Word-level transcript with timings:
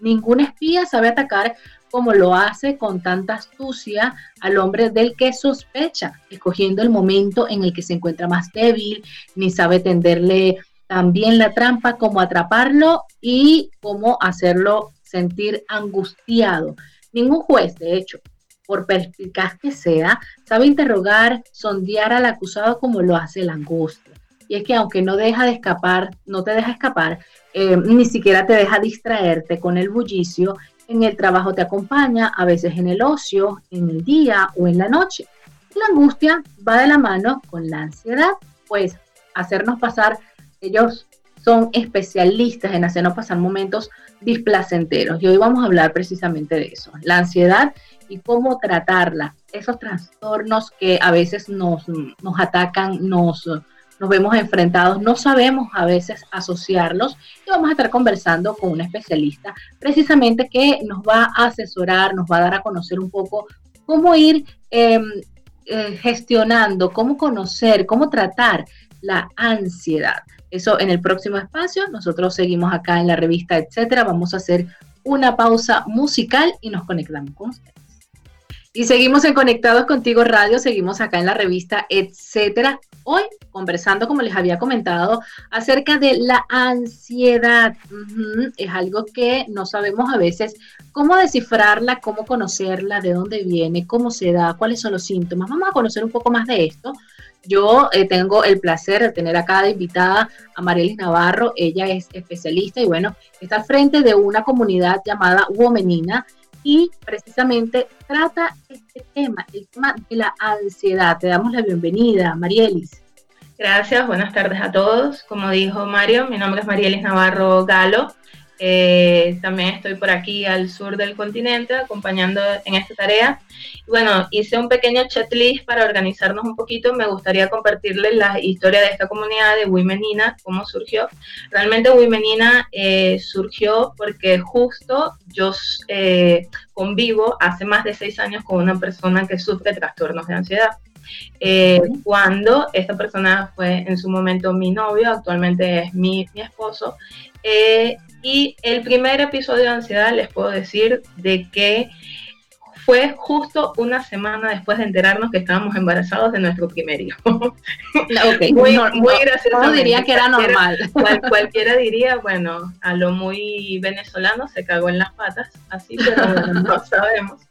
Ningún 0.00 0.40
espía 0.40 0.86
sabe 0.86 1.08
atacar 1.08 1.56
como 1.90 2.12
lo 2.12 2.34
hace 2.34 2.76
con 2.76 3.00
tanta 3.00 3.34
astucia 3.34 4.14
al 4.40 4.58
hombre 4.58 4.90
del 4.90 5.16
que 5.16 5.32
sospecha, 5.32 6.20
escogiendo 6.30 6.82
el 6.82 6.90
momento 6.90 7.48
en 7.48 7.64
el 7.64 7.72
que 7.72 7.82
se 7.82 7.94
encuentra 7.94 8.28
más 8.28 8.52
débil, 8.52 9.02
ni 9.34 9.50
sabe 9.50 9.80
tenderle 9.80 10.58
también 10.86 11.38
la 11.38 11.52
trampa, 11.52 11.96
cómo 11.96 12.20
atraparlo 12.20 13.04
y 13.20 13.70
cómo 13.80 14.18
hacerlo 14.20 14.92
sentir 15.02 15.64
angustiado. 15.68 16.76
Ningún 17.12 17.42
juez, 17.42 17.76
de 17.76 17.96
hecho, 17.96 18.18
por 18.66 18.86
perspicaz 18.86 19.58
que 19.58 19.70
sea, 19.70 20.20
sabe 20.44 20.66
interrogar, 20.66 21.42
sondear 21.52 22.12
al 22.12 22.26
acusado 22.26 22.78
como 22.78 23.00
lo 23.02 23.16
hace 23.16 23.44
la 23.44 23.54
angustia. 23.54 24.12
Y 24.48 24.56
es 24.56 24.64
que 24.64 24.74
aunque 24.74 25.02
no 25.02 25.16
deja 25.16 25.44
de 25.44 25.52
escapar, 25.52 26.10
no 26.24 26.44
te 26.44 26.52
deja 26.52 26.72
escapar, 26.72 27.18
eh, 27.52 27.76
ni 27.76 28.04
siquiera 28.04 28.46
te 28.46 28.52
deja 28.52 28.78
distraerte 28.78 29.58
con 29.58 29.76
el 29.76 29.88
bullicio, 29.88 30.56
en 30.88 31.02
el 31.02 31.16
trabajo 31.16 31.52
te 31.52 31.62
acompaña, 31.62 32.28
a 32.36 32.44
veces 32.44 32.76
en 32.76 32.88
el 32.88 33.02
ocio, 33.02 33.62
en 33.70 33.88
el 33.88 34.04
día 34.04 34.50
o 34.56 34.68
en 34.68 34.78
la 34.78 34.88
noche. 34.88 35.26
La 35.74 35.86
angustia 35.86 36.42
va 36.66 36.80
de 36.80 36.86
la 36.86 36.98
mano 36.98 37.42
con 37.50 37.68
la 37.68 37.82
ansiedad, 37.82 38.30
pues 38.68 38.96
hacernos 39.34 39.78
pasar 39.80 40.18
ellos 40.60 41.06
son 41.44 41.70
especialistas 41.72 42.74
en 42.74 42.84
hacernos 42.84 43.14
pasar 43.14 43.38
momentos 43.38 43.90
displacenteros. 44.20 45.22
Y 45.22 45.28
hoy 45.28 45.36
vamos 45.36 45.62
a 45.62 45.66
hablar 45.66 45.92
precisamente 45.92 46.56
de 46.56 46.66
eso, 46.66 46.90
la 47.02 47.18
ansiedad 47.18 47.72
y 48.08 48.18
cómo 48.18 48.58
tratarla, 48.58 49.34
esos 49.52 49.78
trastornos 49.78 50.70
que 50.72 50.98
a 51.00 51.10
veces 51.10 51.48
nos, 51.48 51.88
nos 51.88 52.40
atacan, 52.40 53.08
nos, 53.08 53.46
nos 53.46 54.08
vemos 54.08 54.34
enfrentados, 54.34 55.00
no 55.00 55.16
sabemos 55.16 55.68
a 55.72 55.86
veces 55.86 56.24
asociarlos. 56.30 57.16
Y 57.46 57.50
vamos 57.50 57.68
a 57.68 57.72
estar 57.72 57.90
conversando 57.90 58.54
con 58.54 58.72
una 58.72 58.84
especialista 58.84 59.54
precisamente 59.78 60.48
que 60.50 60.80
nos 60.84 60.98
va 60.98 61.30
a 61.36 61.46
asesorar, 61.46 62.14
nos 62.14 62.26
va 62.30 62.38
a 62.38 62.42
dar 62.42 62.54
a 62.54 62.62
conocer 62.62 62.98
un 62.98 63.10
poco 63.10 63.46
cómo 63.84 64.14
ir 64.14 64.44
em, 64.70 65.04
eh, 65.66 65.96
gestionando, 66.00 66.92
cómo 66.92 67.16
conocer, 67.16 67.86
cómo 67.86 68.10
tratar 68.10 68.64
la 69.00 69.28
ansiedad. 69.36 70.22
Eso 70.56 70.80
en 70.80 70.90
el 70.90 71.00
próximo 71.00 71.36
espacio. 71.36 71.84
Nosotros 71.92 72.34
seguimos 72.34 72.72
acá 72.72 73.00
en 73.00 73.06
la 73.06 73.16
revista, 73.16 73.56
etcétera. 73.56 74.04
Vamos 74.04 74.34
a 74.34 74.38
hacer 74.38 74.66
una 75.04 75.36
pausa 75.36 75.84
musical 75.86 76.52
y 76.60 76.70
nos 76.70 76.84
conectamos 76.84 77.34
con 77.34 77.50
ustedes. 77.50 77.74
Y 78.72 78.84
seguimos 78.84 79.24
en 79.24 79.32
Conectados 79.32 79.86
Contigo 79.86 80.22
Radio, 80.22 80.58
seguimos 80.58 81.00
acá 81.00 81.18
en 81.18 81.24
la 81.24 81.32
revista, 81.32 81.86
etcétera. 81.88 82.78
Hoy 83.04 83.22
conversando, 83.50 84.06
como 84.06 84.20
les 84.20 84.36
había 84.36 84.58
comentado, 84.58 85.22
acerca 85.50 85.96
de 85.96 86.18
la 86.18 86.44
ansiedad. 86.50 87.74
Es 88.58 88.68
algo 88.68 89.06
que 89.06 89.46
no 89.48 89.64
sabemos 89.64 90.12
a 90.12 90.18
veces 90.18 90.56
cómo 90.92 91.16
descifrarla, 91.16 92.00
cómo 92.00 92.26
conocerla, 92.26 93.00
de 93.00 93.14
dónde 93.14 93.44
viene, 93.44 93.86
cómo 93.86 94.10
se 94.10 94.32
da, 94.32 94.56
cuáles 94.58 94.82
son 94.82 94.92
los 94.92 95.04
síntomas. 95.04 95.48
Vamos 95.48 95.70
a 95.70 95.72
conocer 95.72 96.04
un 96.04 96.10
poco 96.10 96.30
más 96.30 96.46
de 96.46 96.66
esto 96.66 96.92
yo 97.46 97.88
eh, 97.92 98.06
tengo 98.06 98.44
el 98.44 98.60
placer 98.60 99.02
de 99.02 99.12
tener 99.12 99.36
acá 99.36 99.62
de 99.62 99.70
invitada 99.70 100.28
a 100.54 100.62
Marielis 100.62 100.96
Navarro. 100.96 101.52
Ella 101.56 101.86
es 101.88 102.08
especialista 102.12 102.80
y 102.80 102.86
bueno, 102.86 103.16
está 103.40 103.56
al 103.56 103.64
frente 103.64 104.02
de 104.02 104.14
una 104.14 104.42
comunidad 104.42 105.00
llamada 105.04 105.46
Womenina 105.50 106.26
y 106.62 106.90
precisamente 107.04 107.86
trata 108.08 108.54
este 108.68 109.04
tema, 109.14 109.46
el 109.52 109.68
tema 109.68 109.94
de 110.10 110.16
la 110.16 110.34
ansiedad. 110.38 111.16
Te 111.18 111.28
damos 111.28 111.52
la 111.52 111.62
bienvenida, 111.62 112.34
Marielis. 112.34 113.02
Gracias, 113.58 114.06
buenas 114.06 114.34
tardes 114.34 114.60
a 114.60 114.70
todos. 114.70 115.22
Como 115.22 115.48
dijo 115.50 115.86
Mario, 115.86 116.26
mi 116.26 116.38
nombre 116.38 116.60
es 116.60 116.66
Marielis 116.66 117.02
Navarro 117.02 117.64
Galo. 117.64 118.12
Eh, 118.58 119.38
también 119.42 119.74
estoy 119.74 119.96
por 119.96 120.10
aquí 120.10 120.46
al 120.46 120.70
sur 120.70 120.96
del 120.96 121.14
continente 121.14 121.74
acompañando 121.74 122.40
en 122.64 122.74
esta 122.74 122.94
tarea. 122.94 123.40
Bueno, 123.86 124.28
hice 124.30 124.58
un 124.58 124.68
pequeño 124.68 125.06
checklist 125.08 125.64
para 125.64 125.84
organizarnos 125.84 126.44
un 126.44 126.56
poquito. 126.56 126.94
Me 126.94 127.06
gustaría 127.06 127.48
compartirles 127.48 128.14
la 128.16 128.40
historia 128.40 128.80
de 128.80 128.88
esta 128.88 129.08
comunidad 129.08 129.56
de 129.56 129.66
Womenina, 129.66 130.36
cómo 130.42 130.64
surgió. 130.64 131.08
Realmente 131.50 131.90
Womenina 131.90 132.68
eh, 132.72 133.18
surgió 133.20 133.92
porque 133.96 134.38
justo 134.38 135.14
yo 135.26 135.52
eh, 135.88 136.48
convivo 136.72 137.36
hace 137.40 137.64
más 137.64 137.84
de 137.84 137.94
seis 137.94 138.18
años 138.18 138.44
con 138.44 138.62
una 138.62 138.78
persona 138.78 139.26
que 139.26 139.38
sufre 139.38 139.74
trastornos 139.74 140.26
de 140.26 140.34
ansiedad. 140.34 140.70
Eh, 141.40 141.80
cuando 142.02 142.68
esta 142.72 142.96
persona 142.96 143.52
fue 143.54 143.84
en 143.86 143.98
su 143.98 144.08
momento 144.08 144.52
mi 144.52 144.70
novio, 144.70 145.10
actualmente 145.10 145.80
es 145.80 145.94
mi, 145.94 146.28
mi 146.34 146.40
esposo. 146.40 146.96
Eh, 147.42 147.96
y 148.22 148.56
el 148.62 148.82
primer 148.82 149.20
episodio 149.20 149.62
de 149.62 149.68
ansiedad 149.68 150.12
les 150.12 150.28
puedo 150.28 150.50
decir 150.50 151.02
de 151.16 151.48
que 151.50 151.90
fue 152.86 153.14
justo 153.16 153.72
una 153.78 154.02
semana 154.04 154.50
después 154.50 154.78
de 154.78 154.84
enterarnos 154.84 155.32
que 155.32 155.38
estábamos 155.38 155.74
embarazados 155.74 156.30
de 156.30 156.38
nuestro 156.38 156.68
primer 156.68 157.00
hijo. 157.00 157.20
Okay. 158.34 158.52
muy, 158.54 158.78
muy 158.94 159.14
gracioso. 159.20 159.60
No 159.60 159.72
diría 159.72 160.04
que 160.04 160.12
era 160.12 160.28
normal. 160.28 160.78
cualquiera 161.28 161.76
diría, 161.76 162.16
bueno, 162.18 162.72
a 162.80 162.94
lo 162.94 163.10
muy 163.10 163.80
venezolano 163.80 164.46
se 164.46 164.64
cagó 164.64 164.88
en 164.88 164.98
las 164.98 165.12
patas, 165.14 165.50
así, 165.68 165.96
pero 165.96 166.46
no 166.52 166.78
sabemos. 166.84 167.45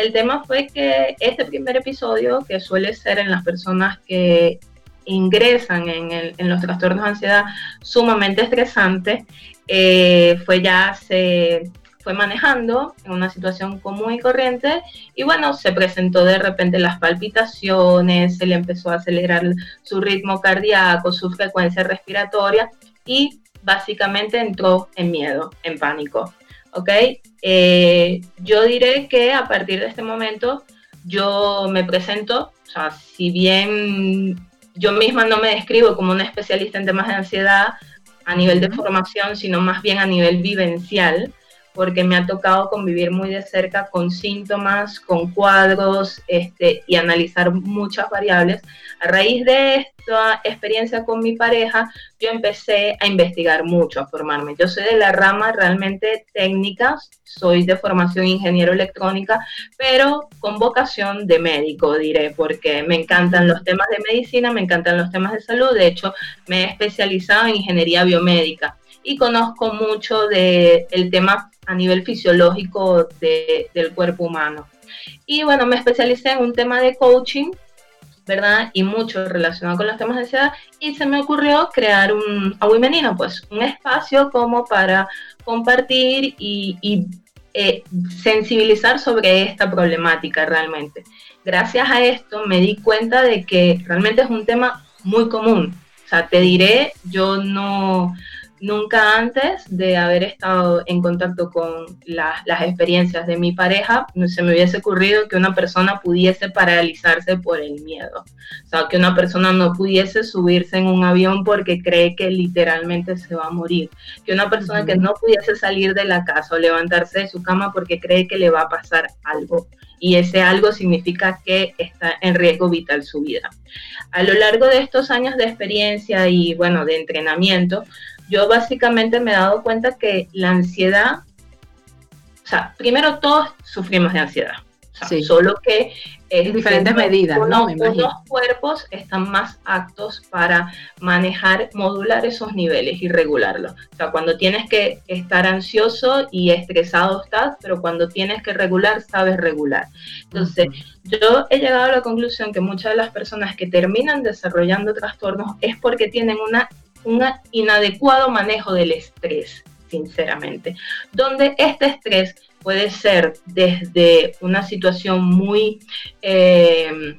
El 0.00 0.14
tema 0.14 0.42
fue 0.44 0.66
que 0.66 1.14
este 1.20 1.44
primer 1.44 1.76
episodio, 1.76 2.42
que 2.48 2.58
suele 2.58 2.94
ser 2.94 3.18
en 3.18 3.30
las 3.30 3.44
personas 3.44 3.98
que 4.06 4.58
ingresan 5.04 5.90
en, 5.90 6.10
el, 6.10 6.34
en 6.38 6.48
los 6.48 6.62
trastornos 6.62 7.04
de 7.04 7.10
ansiedad 7.10 7.44
sumamente 7.82 8.40
estresante, 8.40 9.26
eh, 9.68 10.40
fue 10.46 10.62
ya 10.62 10.94
se 10.94 11.70
fue 12.02 12.14
manejando 12.14 12.94
en 13.04 13.12
una 13.12 13.28
situación 13.28 13.78
común 13.78 14.14
y 14.14 14.20
corriente 14.20 14.80
y 15.14 15.22
bueno, 15.22 15.52
se 15.52 15.70
presentó 15.70 16.24
de 16.24 16.38
repente 16.38 16.78
las 16.78 16.98
palpitaciones, 16.98 18.38
se 18.38 18.46
le 18.46 18.54
empezó 18.54 18.88
a 18.88 18.94
acelerar 18.94 19.42
su 19.82 20.00
ritmo 20.00 20.40
cardíaco, 20.40 21.12
su 21.12 21.30
frecuencia 21.30 21.82
respiratoria 21.82 22.70
y 23.04 23.42
básicamente 23.62 24.40
entró 24.40 24.88
en 24.96 25.10
miedo, 25.10 25.50
en 25.62 25.78
pánico. 25.78 26.32
¿Ok? 26.72 26.88
Eh, 27.42 28.20
yo 28.38 28.64
diré 28.64 29.08
que 29.08 29.32
a 29.32 29.46
partir 29.46 29.80
de 29.80 29.86
este 29.86 30.02
momento 30.02 30.64
yo 31.04 31.68
me 31.70 31.84
presento, 31.84 32.52
o 32.66 32.70
sea, 32.70 32.90
si 32.90 33.30
bien 33.30 34.36
yo 34.74 34.92
misma 34.92 35.24
no 35.24 35.38
me 35.38 35.54
describo 35.54 35.96
como 35.96 36.12
una 36.12 36.24
especialista 36.24 36.78
en 36.78 36.86
temas 36.86 37.08
de 37.08 37.14
ansiedad 37.14 37.74
a 38.24 38.36
nivel 38.36 38.60
de 38.60 38.70
formación, 38.70 39.36
sino 39.36 39.60
más 39.60 39.82
bien 39.82 39.98
a 39.98 40.06
nivel 40.06 40.38
vivencial, 40.38 41.32
porque 41.80 42.04
me 42.04 42.14
ha 42.14 42.26
tocado 42.26 42.68
convivir 42.68 43.10
muy 43.10 43.30
de 43.30 43.40
cerca 43.40 43.88
con 43.90 44.10
síntomas, 44.10 45.00
con 45.00 45.32
cuadros 45.32 46.20
este, 46.26 46.84
y 46.86 46.96
analizar 46.96 47.52
muchas 47.52 48.10
variables. 48.10 48.60
A 49.00 49.08
raíz 49.08 49.46
de 49.46 49.86
esta 49.96 50.42
experiencia 50.44 51.06
con 51.06 51.20
mi 51.20 51.36
pareja, 51.36 51.90
yo 52.18 52.28
empecé 52.28 52.98
a 53.00 53.06
investigar 53.06 53.64
mucho, 53.64 54.00
a 54.00 54.06
formarme. 54.08 54.54
Yo 54.58 54.68
soy 54.68 54.84
de 54.84 54.98
la 54.98 55.10
rama 55.10 55.52
realmente 55.52 56.26
técnica, 56.34 56.98
soy 57.24 57.64
de 57.64 57.78
formación 57.78 58.26
ingeniero 58.26 58.74
electrónica, 58.74 59.40
pero 59.78 60.28
con 60.38 60.58
vocación 60.58 61.26
de 61.26 61.38
médico, 61.38 61.96
diré, 61.96 62.34
porque 62.36 62.82
me 62.82 62.96
encantan 62.96 63.48
los 63.48 63.64
temas 63.64 63.88
de 63.88 64.04
medicina, 64.06 64.52
me 64.52 64.60
encantan 64.60 64.98
los 64.98 65.10
temas 65.10 65.32
de 65.32 65.40
salud. 65.40 65.72
De 65.72 65.86
hecho, 65.86 66.12
me 66.46 66.64
he 66.64 66.66
especializado 66.66 67.46
en 67.46 67.56
ingeniería 67.56 68.04
biomédica 68.04 68.76
y 69.02 69.16
conozco 69.16 69.72
mucho 69.72 70.28
del 70.28 70.86
el 70.90 71.10
tema 71.10 71.50
a 71.66 71.74
nivel 71.74 72.04
fisiológico 72.04 73.08
del 73.20 73.94
cuerpo 73.94 74.24
humano. 74.24 74.66
Y 75.26 75.44
bueno, 75.44 75.66
me 75.66 75.76
especialicé 75.76 76.32
en 76.32 76.40
un 76.40 76.52
tema 76.52 76.80
de 76.80 76.96
coaching, 76.96 77.52
¿verdad? 78.26 78.70
Y 78.72 78.82
mucho 78.82 79.26
relacionado 79.26 79.78
con 79.78 79.86
los 79.86 79.96
temas 79.96 80.16
de 80.16 80.22
ansiedad. 80.22 80.52
Y 80.78 80.94
se 80.94 81.06
me 81.06 81.20
ocurrió 81.20 81.68
crear 81.72 82.12
un 82.12 82.56
Menino, 82.80 83.16
pues 83.16 83.42
un 83.50 83.62
espacio 83.62 84.30
como 84.30 84.64
para 84.64 85.08
compartir 85.44 86.34
y, 86.38 87.06
eh, 87.52 87.82
sensibilizar 88.22 89.00
sobre 89.00 89.42
esta 89.42 89.70
problemática 89.70 90.46
realmente. 90.46 91.02
Gracias 91.44 91.90
a 91.90 92.04
esto 92.04 92.46
me 92.46 92.60
di 92.60 92.76
cuenta 92.76 93.22
de 93.22 93.44
que 93.44 93.82
realmente 93.86 94.22
es 94.22 94.30
un 94.30 94.46
tema 94.46 94.84
muy 95.02 95.28
común. 95.28 95.74
O 96.04 96.08
sea, 96.08 96.28
te 96.28 96.40
diré, 96.40 96.92
yo 97.04 97.38
no, 97.38 98.14
Nunca 98.60 99.16
antes 99.16 99.64
de 99.70 99.96
haber 99.96 100.22
estado 100.22 100.82
en 100.84 101.00
contacto 101.00 101.50
con 101.50 101.86
las 102.04 102.60
experiencias 102.60 103.26
de 103.26 103.38
mi 103.38 103.52
pareja, 103.52 104.06
se 104.26 104.42
me 104.42 104.52
hubiese 104.52 104.78
ocurrido 104.78 105.28
que 105.28 105.36
una 105.36 105.54
persona 105.54 106.00
pudiese 106.00 106.50
paralizarse 106.50 107.38
por 107.38 107.58
el 107.58 107.80
miedo. 107.82 108.22
O 108.64 108.68
sea, 108.68 108.86
que 108.88 108.98
una 108.98 109.14
persona 109.14 109.52
no 109.52 109.72
pudiese 109.72 110.24
subirse 110.24 110.76
en 110.76 110.88
un 110.88 111.04
avión 111.04 111.42
porque 111.42 111.80
cree 111.80 112.14
que 112.14 112.30
literalmente 112.30 113.16
se 113.16 113.34
va 113.34 113.46
a 113.46 113.50
morir. 113.50 113.88
Que 114.26 114.34
una 114.34 114.50
persona 114.50 114.84
que 114.84 114.96
no 114.96 115.14
pudiese 115.14 115.56
salir 115.56 115.94
de 115.94 116.04
la 116.04 116.24
casa 116.24 116.54
o 116.54 116.58
levantarse 116.58 117.20
de 117.20 117.28
su 117.28 117.42
cama 117.42 117.72
porque 117.72 117.98
cree 117.98 118.28
que 118.28 118.36
le 118.36 118.50
va 118.50 118.62
a 118.62 118.68
pasar 118.68 119.06
algo. 119.24 119.68
Y 120.02 120.16
ese 120.16 120.40
algo 120.40 120.72
significa 120.72 121.40
que 121.44 121.74
está 121.76 122.14
en 122.22 122.34
riesgo 122.34 122.70
vital 122.70 123.04
su 123.04 123.20
vida. 123.20 123.50
A 124.12 124.22
lo 124.22 124.32
largo 124.32 124.66
de 124.66 124.78
estos 124.78 125.10
años 125.10 125.36
de 125.36 125.44
experiencia 125.44 126.26
y, 126.26 126.54
bueno, 126.54 126.84
de 126.86 126.96
entrenamiento, 126.96 127.84
yo 128.30 128.48
básicamente 128.48 129.20
me 129.20 129.32
he 129.32 129.34
dado 129.34 129.62
cuenta 129.62 129.98
que 129.98 130.28
la 130.32 130.50
ansiedad, 130.50 131.20
o 132.44 132.46
sea, 132.46 132.74
primero 132.78 133.18
todos 133.18 133.50
sufrimos 133.64 134.12
de 134.12 134.20
ansiedad, 134.20 134.54
solo 135.26 135.54
que 135.62 135.92
en 136.30 136.52
diferentes 136.52 136.94
medidas, 136.94 137.38
¿no? 137.48 137.68
Los 137.74 138.12
cuerpos 138.28 138.86
están 138.92 139.28
más 139.28 139.58
aptos 139.64 140.22
para 140.30 140.72
manejar, 141.00 141.70
modular 141.74 142.24
esos 142.24 142.54
niveles 142.54 143.02
y 143.02 143.08
regularlos. 143.08 143.72
O 143.72 143.96
sea, 143.96 144.12
cuando 144.12 144.36
tienes 144.36 144.68
que 144.68 145.00
estar 145.08 145.44
ansioso 145.46 146.28
y 146.30 146.50
estresado 146.50 147.24
estás, 147.24 147.56
pero 147.60 147.80
cuando 147.80 148.08
tienes 148.08 148.44
que 148.44 148.52
regular, 148.52 149.02
sabes 149.02 149.38
regular. 149.38 149.86
Entonces, 150.22 150.68
yo 151.02 151.46
he 151.50 151.58
llegado 151.58 151.84
a 151.84 151.96
la 151.96 152.02
conclusión 152.02 152.52
que 152.52 152.60
muchas 152.60 152.92
de 152.92 152.98
las 152.98 153.10
personas 153.10 153.56
que 153.56 153.66
terminan 153.66 154.22
desarrollando 154.22 154.94
trastornos 154.94 155.56
es 155.60 155.76
porque 155.78 156.06
tienen 156.08 156.36
una 156.48 156.68
un 157.04 157.22
inadecuado 157.50 158.30
manejo 158.30 158.72
del 158.72 158.92
estrés, 158.92 159.64
sinceramente, 159.88 160.76
donde 161.12 161.54
este 161.58 161.86
estrés 161.86 162.34
puede 162.62 162.90
ser 162.90 163.34
desde 163.46 164.32
una 164.40 164.62
situación 164.62 165.24
muy 165.24 165.80
eh, 166.22 167.16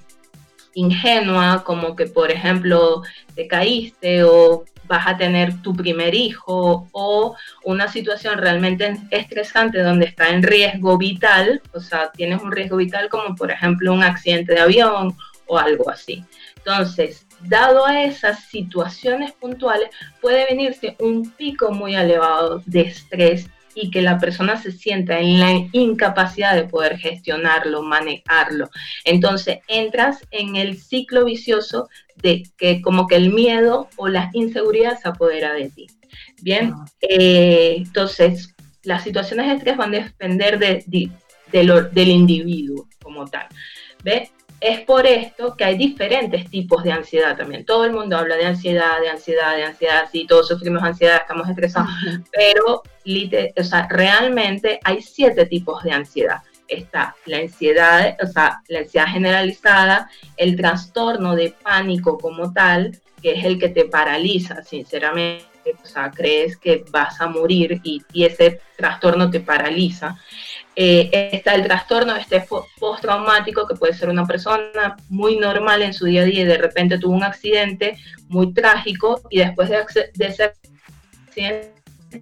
ingenua, 0.73 1.63
como 1.63 1.95
que 1.95 2.05
por 2.05 2.31
ejemplo 2.31 3.01
te 3.35 3.47
caíste 3.47 4.23
o 4.23 4.65
vas 4.87 5.07
a 5.07 5.17
tener 5.17 5.61
tu 5.61 5.73
primer 5.73 6.13
hijo 6.13 6.87
o 6.91 7.35
una 7.63 7.87
situación 7.87 8.37
realmente 8.37 8.97
estresante 9.09 9.81
donde 9.81 10.05
está 10.05 10.29
en 10.29 10.43
riesgo 10.43 10.97
vital, 10.97 11.61
o 11.73 11.79
sea, 11.79 12.11
tienes 12.11 12.41
un 12.41 12.51
riesgo 12.51 12.77
vital 12.77 13.09
como 13.09 13.35
por 13.35 13.51
ejemplo 13.51 13.93
un 13.93 14.03
accidente 14.03 14.53
de 14.53 14.59
avión 14.59 15.15
o 15.47 15.57
algo 15.57 15.89
así. 15.89 16.23
Entonces, 16.57 17.25
dado 17.43 17.85
a 17.85 18.03
esas 18.03 18.45
situaciones 18.45 19.31
puntuales, 19.33 19.89
puede 20.21 20.45
venirse 20.45 20.95
un 20.99 21.31
pico 21.31 21.71
muy 21.71 21.95
elevado 21.95 22.61
de 22.65 22.81
estrés 22.81 23.49
y 23.73 23.89
que 23.89 24.01
la 24.01 24.17
persona 24.17 24.57
se 24.57 24.71
sienta 24.71 25.19
en 25.19 25.39
la 25.39 25.51
incapacidad 25.71 26.55
de 26.55 26.65
poder 26.65 26.97
gestionarlo, 26.97 27.83
manejarlo. 27.83 28.69
Entonces 29.05 29.59
entras 29.67 30.19
en 30.31 30.55
el 30.55 30.77
ciclo 30.77 31.25
vicioso 31.25 31.89
de 32.17 32.43
que 32.57 32.81
como 32.81 33.07
que 33.07 33.15
el 33.15 33.31
miedo 33.33 33.89
o 33.97 34.07
la 34.07 34.29
inseguridad 34.33 34.99
se 34.99 35.09
apodera 35.09 35.53
de 35.53 35.69
ti. 35.69 35.87
Bien, 36.41 36.73
ah. 36.75 36.85
eh, 37.01 37.75
entonces 37.77 38.53
las 38.83 39.03
situaciones 39.03 39.47
de 39.47 39.53
estrés 39.53 39.77
van 39.77 39.93
a 39.93 40.03
depender 40.03 40.59
de, 40.59 40.83
del 41.51 42.07
individuo 42.07 42.87
como 43.01 43.25
tal. 43.25 43.47
¿Ve? 44.03 44.31
Es 44.61 44.81
por 44.81 45.07
esto 45.07 45.57
que 45.57 45.63
hay 45.63 45.75
diferentes 45.75 46.47
tipos 46.49 46.83
de 46.83 46.91
ansiedad 46.91 47.35
también. 47.35 47.65
Todo 47.65 47.83
el 47.83 47.93
mundo 47.93 48.15
habla 48.15 48.35
de 48.35 48.45
ansiedad, 48.45 49.01
de 49.01 49.09
ansiedad, 49.09 49.55
de 49.55 49.63
ansiedad, 49.63 50.07
sí, 50.11 50.27
todos 50.27 50.47
sufrimos 50.49 50.83
ansiedad, 50.83 51.17
estamos 51.21 51.49
estresados, 51.49 51.89
pero 52.31 52.83
o 53.57 53.63
sea, 53.63 53.87
realmente 53.89 54.79
hay 54.83 55.01
siete 55.01 55.47
tipos 55.47 55.83
de 55.83 55.93
ansiedad. 55.93 56.43
Está 56.67 57.15
la 57.25 57.39
ansiedad, 57.39 58.15
o 58.21 58.27
sea, 58.27 58.61
la 58.67 58.79
ansiedad 58.79 59.07
generalizada, 59.07 60.09
el 60.37 60.55
trastorno 60.55 61.35
de 61.35 61.55
pánico 61.63 62.19
como 62.19 62.53
tal, 62.53 62.99
que 63.19 63.33
es 63.33 63.43
el 63.43 63.59
que 63.59 63.69
te 63.69 63.85
paraliza, 63.85 64.63
sinceramente, 64.63 65.45
o 65.83 65.87
sea, 65.87 66.11
crees 66.11 66.55
que 66.57 66.85
vas 66.91 67.19
a 67.19 67.27
morir 67.27 67.81
y, 67.83 68.03
y 68.13 68.25
ese 68.25 68.61
trastorno 68.77 69.31
te 69.31 69.39
paraliza. 69.39 70.17
Eh, 70.75 71.29
está 71.33 71.55
el 71.55 71.63
trastorno 71.63 72.15
este 72.15 72.45
postraumático, 72.79 73.67
que 73.67 73.75
puede 73.75 73.93
ser 73.93 74.09
una 74.09 74.25
persona 74.25 74.95
muy 75.09 75.37
normal 75.37 75.81
en 75.81 75.93
su 75.93 76.05
día 76.05 76.21
a 76.21 76.25
día 76.25 76.41
y 76.41 76.45
de 76.45 76.57
repente 76.57 76.97
tuvo 76.97 77.13
un 77.13 77.23
accidente 77.23 77.97
muy 78.29 78.53
trágico 78.53 79.21
y 79.29 79.39
después 79.39 79.69
de, 79.69 79.83
ese 80.19 80.53
accidente, 81.27 81.73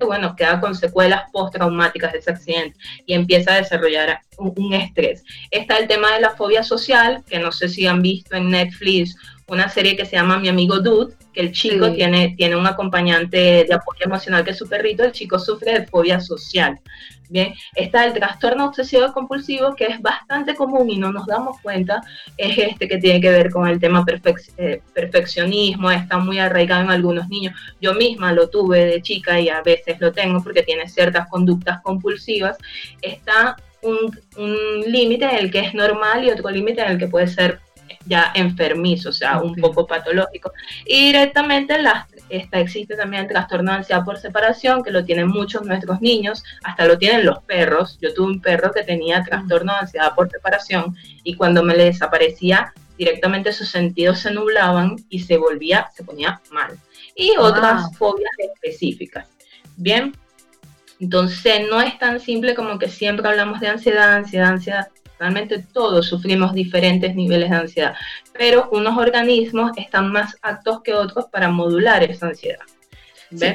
bueno, 0.04 0.36
queda 0.36 0.60
con 0.60 0.74
secuelas 0.74 1.30
postraumáticas 1.32 2.12
de 2.12 2.20
ese 2.20 2.32
accidente 2.32 2.80
y 3.06 3.14
empieza 3.14 3.54
a 3.54 3.58
desarrollar 3.58 4.20
un, 4.40 4.74
estrés. 4.74 5.24
Está 5.52 5.78
el 5.78 5.88
tema 5.88 6.14
de 6.14 6.22
la 6.22 6.32
fobia 6.32 6.64
social, 6.64 7.24
que 7.28 7.40
no 7.40 7.52
sé 7.52 7.70
si 7.70 7.86
han 7.86 8.02
visto 8.02 8.36
en 8.36 8.50
Netflix 8.50 9.16
una 9.48 9.70
serie 9.70 9.96
que 9.96 10.06
se 10.06 10.16
llama 10.16 10.40
Mi 10.40 10.48
amigo 10.48 10.80
Dude, 10.80 11.16
que 11.34 11.42
el 11.42 11.52
chico 11.52 11.92
tiene, 11.92 12.36
tiene 12.38 12.56
un 12.56 12.68
acompañante 12.68 13.66
de 13.66 13.74
apoyo 13.74 14.06
emocional 14.06 14.44
que 14.44 14.52
es 14.52 14.58
su 14.58 14.70
perrito, 14.70 15.04
el 15.04 15.12
chico 15.12 15.40
sufre 15.40 15.80
de 15.80 15.88
fobia 15.88 16.20
social. 16.20 16.80
Bien, 17.32 17.54
está 17.76 18.06
el 18.06 18.14
trastorno 18.14 18.66
obsesivo 18.66 19.14
compulsivo, 19.14 19.76
que 19.76 19.86
es 19.86 20.02
bastante 20.02 20.56
común 20.56 20.90
y 20.90 20.98
no 20.98 21.12
nos 21.12 21.28
damos 21.28 21.60
cuenta, 21.62 22.02
es 22.38 22.58
este 22.58 22.88
que 22.88 22.98
tiene 22.98 23.22
que 23.22 23.30
ver 23.30 23.52
con 23.52 23.68
el 23.68 23.80
tema 23.80 24.04
eh, 24.58 24.82
perfeccionismo, 24.94 25.92
está 25.92 26.18
muy 26.18 26.40
arraigado 26.40 26.82
en 26.82 26.90
algunos 26.90 27.30
niños. 27.30 27.54
Yo 27.80 27.94
misma 27.94 28.34
lo 28.34 28.50
tuve 28.50 28.86
de 28.86 29.02
chica 29.04 29.40
y 29.40 29.50
a 29.50 29.62
veces 29.62 30.00
lo 30.00 30.12
tengo 30.12 30.42
porque 30.44 30.64
tiene 30.64 30.90
ciertas 30.90 31.28
conductas 31.30 31.82
compulsivas. 31.82 32.58
Está 33.00 33.56
un, 33.82 34.20
un 34.38 34.82
límite 34.92 35.26
en 35.26 35.36
el 35.36 35.52
que 35.52 35.60
es 35.60 35.74
normal 35.74 36.24
y 36.24 36.32
otro 36.32 36.50
límite 36.50 36.82
en 36.82 36.92
el 36.92 36.98
que 36.98 37.08
puede 37.08 37.28
ser 37.28 37.60
ya 38.06 38.32
enfermizo, 38.34 39.10
o 39.10 39.14
sea, 39.14 39.40
un 39.42 39.56
poco 39.56 39.86
patológico. 39.86 40.52
Y 40.86 41.08
directamente 41.08 41.82
las, 41.82 42.08
esta, 42.30 42.60
existe 42.60 42.96
también 42.96 43.24
el 43.24 43.30
trastorno 43.30 43.72
de 43.72 43.78
ansiedad 43.80 44.04
por 44.04 44.18
separación, 44.18 44.84
que 44.84 44.92
lo 44.92 45.06
tienen 45.06 45.28
muchos 45.28 45.64
nuestros 45.66 46.02
niños, 46.02 46.44
hasta 46.64 46.86
lo 46.86 46.98
tienen 46.98 47.26
los 47.26 47.44
perros. 47.44 47.98
Yo 48.02 48.14
tuve 48.14 48.28
un 48.28 48.42
perro 48.42 48.72
que 48.72 48.84
tenía 48.84 49.24
trastorno 49.24 49.74
de 49.74 49.80
ansiedad 49.80 50.16
por 50.16 50.30
separación 50.30 50.96
y 51.24 51.36
cuando 51.36 51.64
me 51.64 51.76
le 51.76 51.86
desaparecía, 51.86 52.74
directamente 52.98 53.54
sus 53.54 53.70
sentidos 53.70 54.20
se 54.20 54.32
nublaban 54.32 54.98
y 55.10 55.20
se 55.20 55.38
volvía, 55.38 55.90
se 55.96 56.04
ponía 56.04 56.42
mal. 56.52 56.78
Y 57.16 57.32
otras 57.38 57.96
fobias 57.98 58.32
específicas. 58.38 59.28
Bien, 59.76 60.14
entonces 61.00 61.68
no 61.70 61.82
es 61.82 61.98
tan 61.98 62.20
simple 62.20 62.56
como 62.56 62.78
que 62.78 62.90
siempre 62.90 63.28
hablamos 63.28 63.60
de 63.60 63.68
ansiedad, 63.68 64.14
ansiedad, 64.14 64.50
ansiedad. 64.50 64.88
Realmente 65.18 65.60
todos 65.74 66.08
sufrimos 66.08 66.54
diferentes 66.54 67.14
niveles 67.16 67.50
de 67.50 67.56
ansiedad, 67.56 67.96
pero 68.34 68.70
unos 68.72 68.98
organismos 68.98 69.72
están 69.78 70.12
más 70.12 70.38
aptos 70.42 70.82
que 70.82 70.94
otros 70.94 71.26
para 71.26 71.50
modular 71.50 72.04
esa 72.04 72.28
ansiedad. 72.28 72.60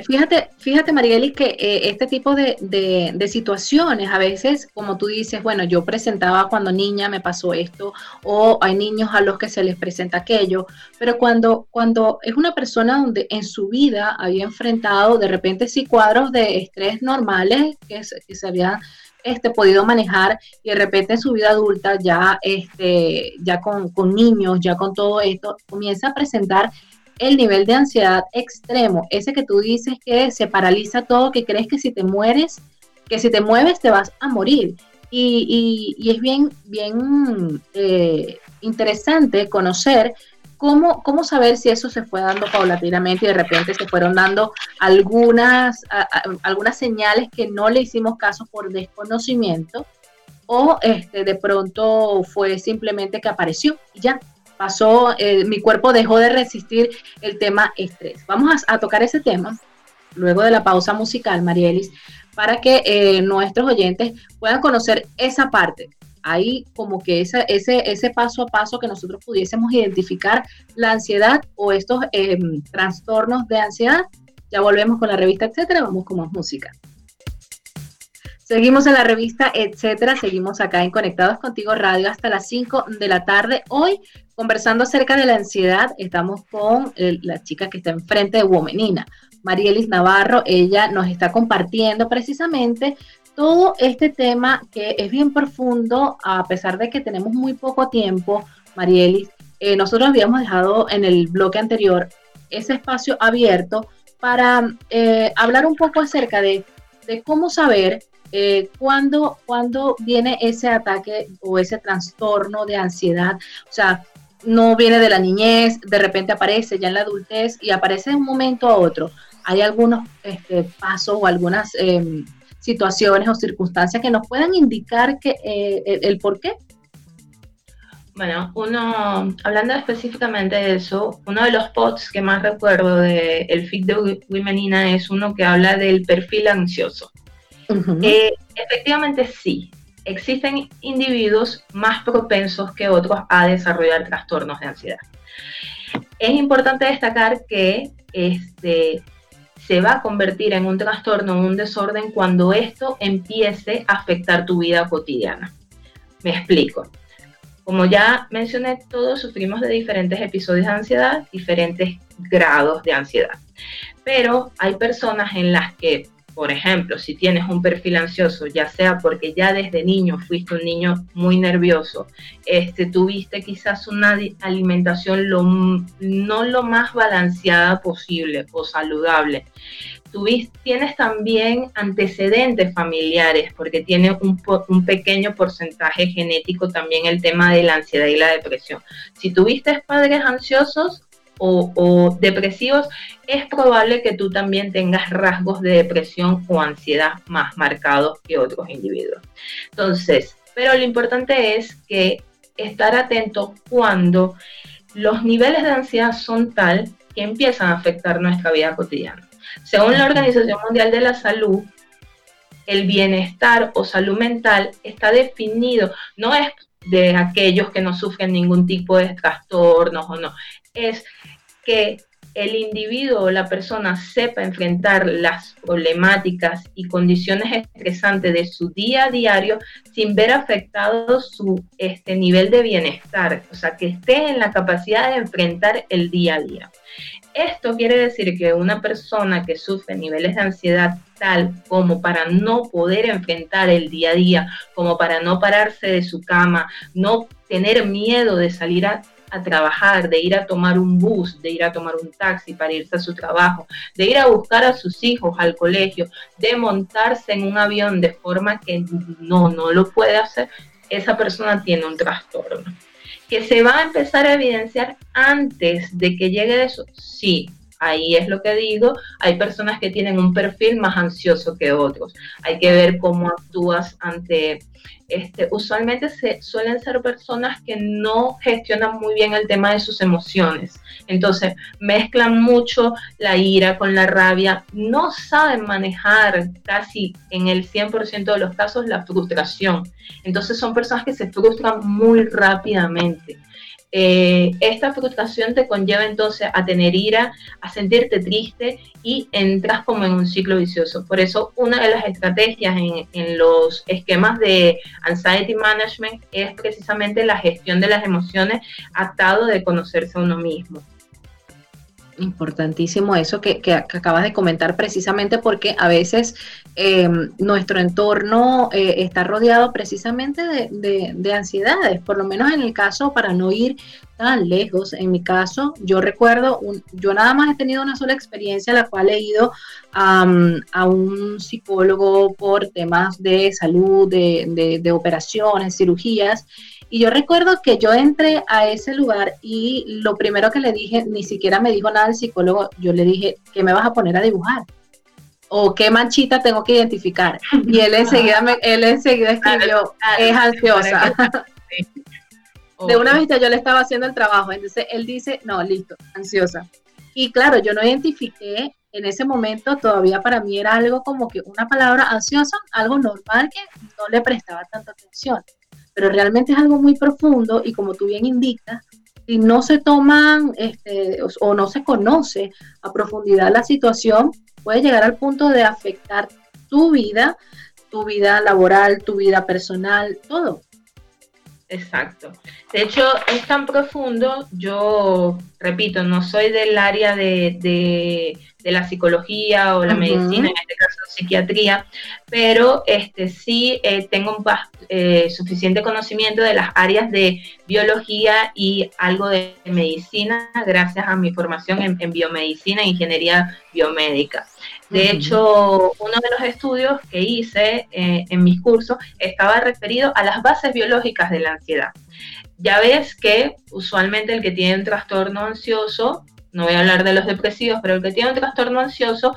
Fíjate, 0.07 0.50
fíjate 0.59 0.93
Marielis, 0.93 1.33
que 1.33 1.57
eh, 1.59 1.88
este 1.88 2.07
tipo 2.07 2.35
de, 2.35 2.57
de, 2.61 3.28
situaciones, 3.28 4.11
a 4.11 4.19
veces, 4.19 4.69
como 4.73 4.97
tú 4.97 5.07
dices, 5.07 5.43
bueno, 5.43 5.64
yo 5.64 5.85
presentaba 5.85 6.49
cuando 6.49 6.73
niña 6.73 7.09
me 7.09 7.21
pasó 7.21 7.54
esto, 7.54 7.93
o 8.23 8.59
hay 8.61 8.75
niños 8.76 9.11
a 9.12 9.21
los 9.21 9.38
que 9.38 9.49
se 9.49 9.64
les 9.64 9.76
presenta 9.76 10.19
aquello, 10.19 10.66
pero 10.99 11.19
cuando, 11.19 11.66
cuando 11.71 12.19
es 12.23 12.35
una 12.35 12.54
persona 12.54 12.99
donde 12.99 13.26
en 13.31 13.45
su 13.45 13.69
vida 13.69 14.16
había 14.19 14.45
enfrentado 14.45 15.19
de 15.19 15.28
repente 15.28 15.69
sí 15.69 15.87
cuadros 15.87 16.33
de 16.33 16.59
estrés 16.59 17.02
normales 17.02 17.76
que, 17.88 18.00
que 18.26 18.35
se 18.35 18.47
habían 18.47 18.81
este, 19.25 19.50
podido 19.50 19.85
manejar 19.87 20.38
y 20.62 20.69
de 20.69 20.76
repente 20.76 21.14
en 21.14 21.19
su 21.19 21.33
vida 21.33 21.50
adulta, 21.50 21.99
ya, 21.99 22.38
este, 22.43 23.33
ya 23.43 23.61
con, 23.61 23.90
niños, 24.14 24.59
ya 24.61 24.76
con 24.76 24.93
todo 24.93 25.21
esto, 25.23 25.57
comienza 25.69 26.09
a 26.09 26.14
presentar 26.14 26.71
el 27.18 27.37
nivel 27.37 27.66
de 27.66 27.75
ansiedad 27.75 28.25
extremo, 28.33 29.06
ese 29.11 29.33
que 29.33 29.44
tú 29.44 29.61
dices 29.61 29.94
que 30.04 30.30
se 30.30 30.47
paraliza 30.47 31.02
todo, 31.02 31.30
que 31.30 31.44
crees 31.44 31.66
que 31.68 31.78
si 31.78 31.92
te 31.92 32.02
mueres, 32.02 32.61
que 33.09 33.18
si 33.18 33.30
te 33.30 33.40
mueves 33.40 33.80
te 33.80 33.90
vas 33.90 34.12
a 34.21 34.28
morir. 34.28 34.76
Y, 35.11 35.94
y, 35.97 36.11
es 36.11 36.21
bien, 36.21 36.50
bien 36.64 37.62
eh, 37.73 38.38
interesante 38.62 39.49
conocer 39.49 40.12
¿Cómo, 40.64 41.02
¿Cómo 41.02 41.25
saber 41.25 41.59
si 41.59 41.68
eso 41.68 41.90
se 41.90 42.04
fue 42.04 42.23
dando 42.23 42.47
paulatinamente 42.50 43.26
y 43.26 43.28
de 43.28 43.35
repente 43.35 43.75
se 43.75 43.87
fueron 43.87 44.14
dando 44.14 44.52
algunas, 44.80 45.83
algunas 46.42 46.78
señales 46.78 47.28
que 47.35 47.49
no 47.49 47.68
le 47.68 47.83
hicimos 47.83 48.16
caso 48.16 48.47
por 48.47 48.73
desconocimiento? 48.73 49.85
O 50.47 50.78
este, 50.80 51.25
de 51.25 51.35
pronto 51.35 52.23
fue 52.23 52.59
simplemente 52.59 53.21
que 53.21 53.28
apareció 53.28 53.76
y 53.92 54.00
ya, 54.00 54.21
pasó, 54.56 55.14
eh, 55.18 55.44
mi 55.44 55.61
cuerpo 55.61 55.92
dejó 55.92 56.18
de 56.18 56.30
resistir 56.30 56.90
el 57.20 57.38
tema 57.38 57.73
estrés. 57.76 58.25
Vamos 58.26 58.64
a, 58.66 58.78
tocar 58.78 59.02
ese 59.02 59.20
tema 59.20 59.58
luego 60.14 60.42
de 60.42 60.50
la 60.50 60.64
pausa 60.64 60.92
musical, 60.92 61.42
Marielis, 61.42 61.90
para 62.34 62.61
que 62.61 62.82
eh, 62.84 63.23
nuestros 63.23 63.70
oyentes 63.70 64.12
puedan 64.38 64.61
conocer 64.61 65.06
esa 65.16 65.50
parte, 65.50 65.90
hay 66.25 66.64
como 66.75 67.00
que 67.00 67.20
ese, 67.20 67.44
ese, 67.49 67.90
ese 67.90 68.11
paso 68.11 68.42
a 68.42 68.46
paso 68.46 68.78
que 68.78 68.88
nosotros 68.88 69.23
pudiésemos 69.25 69.70
identificar 69.73 70.42
la 70.75 70.92
ansiedad 70.92 71.42
o 71.54 71.70
estos 71.70 72.00
em, 72.12 72.62
trastornos 72.62 73.46
de 73.46 73.58
ansiedad. 73.58 74.04
Ya 74.50 74.62
volvemos 74.62 74.99
con 74.99 75.08
la 75.08 75.16
revista, 75.16 75.44
etcétera, 75.44 75.82
vamos 75.82 76.04
con 76.06 76.16
más 76.16 76.32
música. 76.32 76.73
Seguimos 78.45 78.87
en 78.87 78.93
la 78.93 79.05
revista, 79.05 79.51
etcétera. 79.55 80.17
Seguimos 80.17 80.61
acá 80.61 80.85
en 80.85 80.91
Conectados 80.91 81.39
Contigo 81.39 81.75
Radio 81.75 82.11
hasta 82.11 82.29
las 82.29 82.47
5 82.47 82.85
de 83.01 83.09
la 83.09 83.25
tarde. 83.25 83.63
Hoy, 83.71 84.01
conversando 84.35 84.85
acerca 84.85 85.17
de 85.17 85.25
la 85.25 85.37
ansiedad, 85.37 85.93
estamos 85.97 86.45
con 86.51 86.93
la 86.97 87.43
chica 87.43 87.71
que 87.71 87.79
está 87.79 87.91
enfrente 87.91 88.37
de 88.37 88.45
Womenina, 88.45 89.07
Marielis 89.43 89.89
Navarro. 89.89 90.43
Ella 90.45 90.89
nos 90.89 91.09
está 91.09 91.33
compartiendo 91.33 92.09
precisamente 92.11 92.99
todo 93.35 93.75
este 93.79 94.11
tema 94.11 94.63
que 94.71 94.95
es 94.99 95.11
bien 95.11 95.33
profundo, 95.33 96.19
a 96.23 96.45
pesar 96.45 96.77
de 96.77 96.91
que 96.91 97.01
tenemos 97.01 97.33
muy 97.33 97.55
poco 97.55 97.89
tiempo, 97.89 98.45
Marielis, 98.77 99.31
eh, 99.59 99.75
nosotros 99.77 100.11
habíamos 100.11 100.41
dejado 100.41 100.87
en 100.91 101.07
el 101.07 101.29
bloque 101.29 101.59
anterior 101.59 102.11
ese 102.51 102.75
espacio 102.75 103.17
abierto 103.21 103.89
para 104.21 104.69
eh, 104.91 105.33
hablar 105.37 105.65
un 105.65 105.75
poco 105.75 106.01
acerca 106.01 106.41
de, 106.41 106.65
cómo 107.25 107.51
saber 107.51 108.03
eh, 108.37 108.69
cuándo, 108.81 109.38
viene 110.00 110.37
ese 110.41 110.69
ataque 110.69 111.29
o 111.41 111.57
ese 111.57 111.79
trastorno 111.79 112.67
de 112.67 112.75
ansiedad. 112.75 113.37
O 113.37 113.73
sea, 113.73 114.03
no 114.45 114.75
viene 114.75 114.99
de 114.99 115.09
la 115.09 115.21
niñez, 115.21 115.81
de 115.81 115.99
repente 116.00 116.33
aparece 116.33 116.81
ya 116.81 116.88
en 116.88 116.95
la 116.95 117.03
adultez 117.03 117.59
y 117.62 117.71
aparece 117.71 118.11
de 118.11 118.17
un 118.17 118.25
momento 118.25 118.67
a 118.67 118.76
otro. 118.76 119.12
Hay 119.45 119.61
algunos 119.61 120.09
este, 120.25 120.64
pasos 120.81 121.17
o 121.21 121.29
algunas 121.29 121.76
em, 121.76 122.25
situaciones 122.59 123.29
o 123.29 123.37
circunstancias 123.37 124.03
que 124.03 124.11
nos 124.11 124.26
puedan 124.26 124.53
indicar 124.53 125.21
que, 125.21 125.37
eh, 125.45 126.00
el, 126.03 126.19
por 126.19 126.41
qué? 126.41 126.55
Bueno, 128.17 128.50
uno, 128.57 129.33
hablando 129.45 129.75
específicamente 129.75 130.57
de 130.57 130.75
eso, 130.75 131.21
uno 131.25 131.45
de 131.45 131.53
los 131.53 131.69
posts 131.69 132.11
que 132.11 132.21
más 132.21 132.43
recuerdo 132.43 132.97
del 132.97 133.47
el 133.49 133.69
feed 133.69 133.87
de 133.87 134.21
Womenina 134.29 134.91
es 134.93 135.09
uno 135.09 135.37
que 135.37 135.45
habla 135.45 135.76
del 135.76 136.03
perfil 136.03 136.49
ansioso. 136.49 137.12
Eh, 138.02 138.33
efectivamente 138.54 139.26
sí, 139.26 139.71
existen 140.04 140.68
individuos 140.80 141.64
más 141.73 142.04
propensos 142.04 142.73
que 142.75 142.88
otros 142.88 143.21
a 143.28 143.47
desarrollar 143.47 144.04
trastornos 144.04 144.61
de 144.61 144.66
ansiedad. 144.66 144.99
Es 146.18 146.30
importante 146.30 146.85
destacar 146.85 147.44
que 147.49 147.90
este, 148.12 149.02
se 149.66 149.80
va 149.80 149.94
a 149.94 150.02
convertir 150.02 150.52
en 150.52 150.66
un 150.66 150.78
trastorno, 150.78 151.38
un 151.38 151.56
desorden 151.56 152.11
cuando 152.12 152.52
esto 152.52 152.97
empiece 153.00 153.85
a 153.88 153.94
afectar 153.94 154.44
tu 154.44 154.59
vida 154.59 154.88
cotidiana. 154.88 155.52
Me 156.23 156.30
explico. 156.30 156.90
Como 157.64 157.87
ya 157.87 158.28
mencioné, 158.30 158.80
todos 158.90 159.23
sufrimos 159.23 159.62
de 159.62 159.68
diferentes 159.68 160.21
episodios 160.21 160.66
de 160.66 160.73
ansiedad, 160.73 161.28
diferentes 161.33 161.99
grados 162.18 162.83
de 162.83 162.92
ansiedad. 162.92 163.38
Pero 164.04 164.52
hay 164.59 164.75
personas 164.76 165.35
en 165.35 165.52
las 165.52 165.75
que 165.75 166.09
por 166.35 166.50
ejemplo, 166.50 166.99
si 166.99 167.14
tienes 167.14 167.49
un 167.49 167.62
perfil 167.62 167.97
ansioso, 167.97 168.47
ya 168.47 168.69
sea 168.69 168.99
porque 168.99 169.33
ya 169.35 169.53
desde 169.53 169.85
niño 169.85 170.19
fuiste 170.19 170.55
un 170.55 170.64
niño 170.64 171.07
muy 171.14 171.38
nervioso, 171.38 172.09
este, 172.45 172.87
tuviste 172.87 173.43
quizás 173.43 173.87
una 173.87 174.19
alimentación 174.41 175.29
no 175.29 176.45
lo 176.45 176.62
más 176.64 176.93
balanceada 176.93 177.81
posible 177.81 178.47
o 178.53 178.64
saludable, 178.64 179.47
tuviste, 180.11 180.59
tienes 180.62 180.97
también 180.97 181.71
antecedentes 181.75 182.75
familiares, 182.75 183.53
porque 183.57 183.83
tiene 183.83 184.12
un, 184.21 184.41
un, 184.69 184.85
pequeño 184.85 185.35
porcentaje 185.35 186.09
genético 186.09 186.69
también 186.69 187.07
el 187.07 187.23
tema 187.23 187.53
de 187.53 187.62
la 187.62 187.75
ansiedad 187.75 188.07
y 188.07 188.17
la 188.17 188.33
depresión. 188.33 188.83
Si 189.19 189.33
tuviste 189.33 189.83
padres 189.87 190.21
ansiosos, 190.25 191.03
o, 191.38 192.17
depresivos, 192.21 192.88
es 193.26 193.47
probable 193.47 194.03
que 194.03 194.14
tú 194.14 194.31
también 194.31 194.73
tengas 194.73 195.11
rasgos 195.11 195.61
de 195.61 195.71
depresión 195.71 196.45
o 196.49 196.61
ansiedad 196.61 197.14
más 197.26 197.57
marcados 197.57 198.21
que 198.21 198.38
otros 198.38 198.69
individuos. 198.69 199.23
Entonces, 199.71 200.37
pero 200.55 200.75
lo 200.75 200.85
importante 200.85 201.57
es 201.57 201.75
que 201.88 202.23
estar 202.57 202.95
atento 202.95 203.55
cuando 203.69 204.37
los 204.95 205.25
niveles 205.25 205.62
de 205.62 205.71
ansiedad 205.71 206.12
son 206.12 206.55
tal 206.55 206.88
que 207.14 207.23
empiezan 207.23 207.69
a 207.69 207.75
afectar 207.75 208.21
nuestra 208.21 208.53
vida 208.53 208.76
cotidiana. 208.76 209.29
Según 209.64 209.93
la 209.93 210.07
Organización 210.07 210.59
Mundial 210.64 210.91
de 210.91 211.00
la 211.00 211.14
Salud, 211.14 211.64
el 212.67 212.87
bienestar 212.87 213.73
o 213.75 213.85
salud 213.85 214.19
mental 214.19 214.71
está 214.83 215.12
definido, 215.12 215.93
no 216.17 216.35
es 216.35 216.49
de 216.87 217.17
aquellos 217.17 217.71
que 217.71 217.81
no 217.81 217.97
sufren 217.97 218.33
ningún 218.33 218.67
tipo 218.67 218.97
de 218.97 219.14
trastornos 219.14 220.07
o 220.09 220.17
no, 220.17 220.35
es 220.75 221.04
que 221.64 221.99
el 222.35 222.57
individuo 222.57 223.23
o 223.23 223.31
la 223.31 223.49
persona 223.49 223.97
sepa 223.97 224.43
enfrentar 224.43 225.07
las 225.07 225.54
problemáticas 225.64 226.64
y 226.75 226.88
condiciones 226.88 227.64
estresantes 227.75 228.33
de 228.35 228.47
su 228.47 228.71
día 228.71 229.04
a 229.04 229.11
diario 229.11 229.61
sin 229.93 230.16
ver 230.16 230.33
afectado 230.33 231.21
su 231.21 231.64
este, 231.78 232.16
nivel 232.16 232.50
de 232.50 232.62
bienestar, 232.62 233.45
o 233.52 233.54
sea, 233.54 233.76
que 233.76 233.87
esté 233.87 234.31
en 234.31 234.40
la 234.40 234.50
capacidad 234.50 235.11
de 235.11 235.19
enfrentar 235.19 235.87
el 235.88 236.11
día 236.11 236.37
a 236.37 236.40
día. 236.40 236.73
Esto 237.35 237.76
quiere 237.76 237.97
decir 237.97 238.37
que 238.37 238.52
una 238.52 238.81
persona 238.81 239.45
que 239.45 239.57
sufre 239.57 239.97
niveles 239.97 240.37
de 240.37 240.43
ansiedad 240.43 240.99
tal 241.19 241.52
como 241.69 242.00
para 242.00 242.26
no 242.26 242.62
poder 242.62 243.07
enfrentar 243.07 243.69
el 243.71 243.90
día 243.90 244.11
a 244.11 244.14
día, 244.14 244.49
como 244.75 244.99
para 244.99 245.21
no 245.21 245.40
pararse 245.40 245.87
de 245.87 246.02
su 246.02 246.21
cama, 246.21 246.69
no 246.95 247.28
tener 247.49 247.87
miedo 247.87 248.37
de 248.37 248.50
salir 248.50 248.87
a, 248.87 249.02
trabajar, 249.43 250.09
de 250.09 250.19
ir 250.21 250.35
a 250.35 250.47
tomar 250.47 250.79
un 250.79 250.99
bus, 250.99 251.41
de 251.41 251.50
ir 251.50 251.64
a 251.64 251.73
tomar 251.73 251.95
un 251.97 252.11
taxi 252.12 252.55
para 252.55 252.73
irse 252.73 252.97
a 252.97 252.99
su 252.99 253.14
trabajo, 253.14 253.67
de 253.95 254.05
ir 254.05 254.19
a 254.19 254.26
buscar 254.26 254.64
a 254.64 254.76
sus 254.76 255.03
hijos 255.03 255.35
al 255.38 255.57
colegio, 255.57 256.09
de 256.38 256.57
montarse 256.57 257.33
en 257.33 257.45
un 257.45 257.59
avión 257.59 258.00
de 258.00 258.12
forma 258.12 258.61
que 258.61 258.85
no, 259.21 259.49
no 259.49 259.73
lo 259.73 259.91
puede 259.91 260.17
hacer, 260.17 260.49
esa 260.88 261.17
persona 261.17 261.62
tiene 261.62 261.87
un 261.87 261.97
trastorno 261.97 262.64
que 263.29 263.43
se 263.43 263.62
va 263.62 263.79
a 263.79 263.83
empezar 263.83 264.26
a 264.26 264.35
evidenciar 264.35 264.97
antes 265.12 265.97
de 265.97 266.17
que 266.17 266.31
llegue 266.31 266.64
eso. 266.64 266.85
Sí, 266.93 267.49
ahí 267.81 268.16
es 268.16 268.28
lo 268.28 268.43
que 268.43 268.54
digo, 268.54 268.95
hay 269.21 269.37
personas 269.37 269.81
que 269.81 269.90
tienen 269.90 270.19
un 270.19 270.33
perfil 270.33 270.78
más 270.81 270.97
ansioso 270.97 271.57
que 271.57 271.73
otros. 271.73 272.14
Hay 272.43 272.59
que 272.59 272.73
ver 272.73 272.99
cómo 272.99 273.28
actúas 273.28 273.97
ante 274.00 274.61
este, 275.09 275.49
usualmente 275.50 276.09
se, 276.09 276.40
suelen 276.40 276.81
ser 276.81 277.02
personas 277.02 277.61
que 277.62 277.76
no 277.76 278.38
gestionan 278.40 278.99
muy 278.99 279.14
bien 279.14 279.35
el 279.35 279.47
tema 279.47 279.73
de 279.73 279.81
sus 279.81 280.00
emociones. 280.00 280.81
Entonces, 281.07 281.54
mezclan 281.78 282.43
mucho 282.43 282.95
la 283.19 283.37
ira 283.37 283.76
con 283.76 283.95
la 283.95 284.07
rabia, 284.07 284.64
no 284.73 285.11
saben 285.11 285.64
manejar 285.66 286.49
casi 286.62 287.14
en 287.31 287.49
el 287.49 287.69
100% 287.69 288.33
de 288.33 288.38
los 288.38 288.57
casos 288.57 288.87
la 288.87 289.04
frustración. 289.04 289.83
Entonces, 290.25 290.59
son 290.59 290.73
personas 290.73 291.04
que 291.04 291.14
se 291.14 291.31
frustran 291.31 291.87
muy 291.87 292.25
rápidamente. 292.25 293.38
Eh, 293.97 294.51
esta 294.59 294.93
frustración 294.93 295.55
te 295.55 295.69
conlleva 295.69 296.05
entonces 296.05 296.49
a 296.53 296.65
tener 296.65 296.97
ira, 296.97 297.33
a 297.61 297.71
sentirte 297.71 298.19
triste 298.19 298.81
y 299.05 299.29
entras 299.31 299.85
como 299.85 300.05
en 300.05 300.11
un 300.15 300.27
ciclo 300.27 300.57
vicioso. 300.57 301.07
Por 301.07 301.21
eso 301.21 301.53
una 301.55 301.81
de 301.81 301.91
las 301.91 302.05
estrategias 302.07 302.77
en, 302.77 303.07
en 303.13 303.39
los 303.39 303.85
esquemas 303.87 304.41
de 304.41 304.81
anxiety 305.03 305.55
management 305.55 306.25
es 306.33 306.55
precisamente 306.55 307.25
la 307.25 307.39
gestión 307.39 307.81
de 307.81 307.87
las 307.87 308.05
emociones 308.05 308.67
atado 308.95 309.47
de 309.47 309.63
conocerse 309.63 310.19
a 310.19 310.23
uno 310.23 310.39
mismo. 310.39 310.83
Importantísimo 312.18 313.16
eso 313.16 313.40
que, 313.40 313.61
acabas 313.73 314.23
de 314.23 314.33
comentar 314.33 314.76
precisamente 314.76 315.38
porque 315.38 315.75
a 315.78 315.88
veces 315.88 316.35
eh, 316.76 317.09
nuestro 317.38 317.78
entorno 317.78 318.68
eh, 318.73 318.97
está 318.99 319.25
rodeado 319.25 319.73
precisamente 319.73 320.42
de, 320.71 321.33
ansiedades, 321.33 322.00
por 322.00 322.18
lo 322.18 322.25
menos 322.25 322.52
en 322.52 322.62
el 322.62 322.73
caso, 322.73 323.12
para 323.12 323.33
no 323.33 323.50
ir 323.52 323.76
tan 324.16 324.49
lejos, 324.49 324.92
en 324.92 325.11
mi 325.11 325.23
caso, 325.23 325.75
yo 325.80 326.00
recuerdo, 326.00 326.61
yo 326.92 327.14
nada 327.14 327.35
más 327.35 327.50
he 327.50 327.56
tenido 327.56 327.83
una 327.83 327.97
sola 327.97 328.12
experiencia, 328.12 328.73
la 328.73 328.88
cual 328.88 329.09
he 329.09 329.21
ido 329.21 329.52
a 329.92 330.25
un 330.25 331.40
psicólogo 331.40 332.35
por 332.35 332.68
temas 332.68 333.23
de 333.23 333.52
salud, 333.52 334.09
de, 334.09 334.80
de 334.80 334.92
operaciones, 334.92 335.76
cirugías, 335.76 336.47
y 336.90 337.00
yo 337.00 337.11
recuerdo 337.11 337.61
que 337.62 337.78
yo 337.78 337.92
entré 337.92 338.44
a 338.47 338.68
ese 338.68 338.94
lugar 338.94 339.35
y 339.42 339.85
lo 339.88 340.16
primero 340.16 340.50
que 340.50 340.61
le 340.61 340.73
dije, 340.73 341.04
ni 341.04 341.25
siquiera 341.25 341.59
me 341.59 341.73
dijo 341.73 341.90
nada 341.90 342.09
el 342.09 342.14
psicólogo, 342.14 342.71
yo 342.78 342.92
le 342.92 343.04
dije, 343.04 343.37
¿qué 343.52 343.64
me 343.64 343.73
vas 343.73 343.87
a 343.87 343.92
poner 343.92 344.16
a 344.16 344.23
dibujar? 344.23 344.62
o 345.56 345.73
qué 345.73 345.88
manchita 345.88 346.42
tengo 346.42 346.64
que 346.64 346.73
identificar. 346.73 347.38
Y 347.66 347.78
él 347.78 347.94
enseguida, 347.94 348.40
me, 348.40 348.56
él 348.62 348.83
enseguida 348.83 349.30
escribió, 349.30 349.94
es 350.18 350.37
ansiosa. 350.37 351.14
De 352.87 352.97
una 352.97 353.19
vista 353.19 353.37
yo 353.37 353.49
le 353.49 353.57
estaba 353.57 353.81
haciendo 353.81 354.07
el 354.07 354.14
trabajo, 354.14 354.52
entonces 354.52 354.87
él 354.90 355.07
dice, 355.07 355.40
no, 355.45 355.62
listo, 355.62 355.95
ansiosa. 356.14 356.69
Y 357.14 357.31
claro, 357.31 357.59
yo 357.59 357.73
no 357.73 357.83
identifiqué 357.85 358.75
en 358.93 359.04
ese 359.04 359.25
momento, 359.25 359.76
todavía 359.76 360.21
para 360.21 360.40
mí 360.40 360.59
era 360.59 360.75
algo 360.75 361.02
como 361.02 361.28
que 361.28 361.40
una 361.45 361.69
palabra 361.69 362.09
ansiosa, 362.11 362.57
algo 362.73 362.99
normal 362.99 363.49
que 363.52 363.61
no 363.99 364.09
le 364.09 364.21
prestaba 364.21 364.62
tanta 364.71 364.93
atención 364.93 365.43
pero 365.95 366.11
realmente 366.11 366.52
es 366.52 366.59
algo 366.59 366.83
muy 366.83 366.97
profundo 366.97 367.62
y 367.64 367.73
como 367.73 367.95
tú 367.95 368.07
bien 368.07 368.26
indicas, 368.26 368.85
si 369.26 369.38
no 369.38 369.62
se 369.62 369.78
toman 369.78 370.52
este, 370.57 371.19
o, 371.40 371.54
no 371.54 371.66
se 371.69 371.83
conoce 371.83 372.50
a 372.83 372.93
profundidad 372.93 373.50
la 373.52 373.62
situación, 373.62 374.33
puede 374.62 374.83
llegar 374.83 375.04
al 375.04 375.16
punto 375.16 375.49
de 375.49 375.62
afectar 375.62 376.28
tu 376.69 376.90
vida, 376.90 377.38
tu 377.90 378.04
vida 378.04 378.40
laboral, 378.40 379.02
tu 379.02 379.16
vida 379.16 379.47
personal, 379.47 380.19
todo. 380.28 380.61
Exacto. 381.75 382.33
De 382.73 382.83
hecho, 382.83 383.02
es 383.26 383.47
tan 383.47 383.66
profundo, 383.66 384.47
yo 384.52 385.39
repito, 385.58 386.04
no 386.04 386.23
soy 386.23 386.52
del 386.52 386.78
área 386.78 387.17
de, 387.17 388.39
la 388.63 388.89
psicología 388.89 389.76
o 389.76 389.84
la 389.84 389.95
medicina, 389.95 390.49
en 390.49 390.54
este 390.56 390.75
caso 390.76 390.99
psiquiatría, 391.08 391.84
pero 392.30 392.82
este, 392.87 393.28
sí 393.28 393.78
eh, 393.82 394.08
tengo 394.10 394.37
un 394.37 394.45
eh, 394.89 395.28
suficiente 395.30 395.82
conocimiento 395.82 396.43
de 396.43 396.54
las 396.54 396.71
áreas 396.75 397.10
de 397.10 397.43
biología 397.67 398.52
y 398.54 398.91
algo 398.97 399.28
de 399.28 399.54
medicina, 399.65 400.50
gracias 400.65 401.06
a 401.06 401.17
mi 401.17 401.32
formación 401.32 401.82
en, 401.82 402.10
biomedicina 402.10 402.82
e 402.82 402.89
ingeniería 402.89 403.58
biomédica. 403.73 404.47
De 404.95 405.11
hecho, 405.11 405.91
uno 405.99 406.13
de 406.13 406.28
los 406.39 406.49
estudios 406.49 407.00
que 407.11 407.21
hice 407.21 407.89
eh, 407.91 408.26
en 408.28 408.45
mis 408.45 408.61
cursos 408.61 408.97
estaba 409.19 409.59
referido 409.59 410.13
a 410.15 410.23
las 410.23 410.41
bases 410.41 410.73
biológicas 410.73 411.30
de 411.30 411.41
la 411.41 411.54
ansiedad. 411.54 411.89
Ya 412.59 412.78
ves 412.78 413.17
que 413.17 413.57
usualmente 413.73 414.33
el 414.33 414.41
que 414.41 414.52
tiene 414.52 414.76
un 414.76 414.85
trastorno 414.85 415.41
ansioso, 415.41 416.25
no 416.52 416.67
voy 416.67 416.75
a 416.75 416.78
hablar 416.78 417.02
de 417.02 417.13
los 417.13 417.26
depresivos, 417.26 417.80
pero 417.83 417.95
el 417.95 418.02
que 418.04 418.13
tiene 418.13 418.30
un 418.30 418.37
trastorno 418.37 418.78
ansioso 418.78 419.35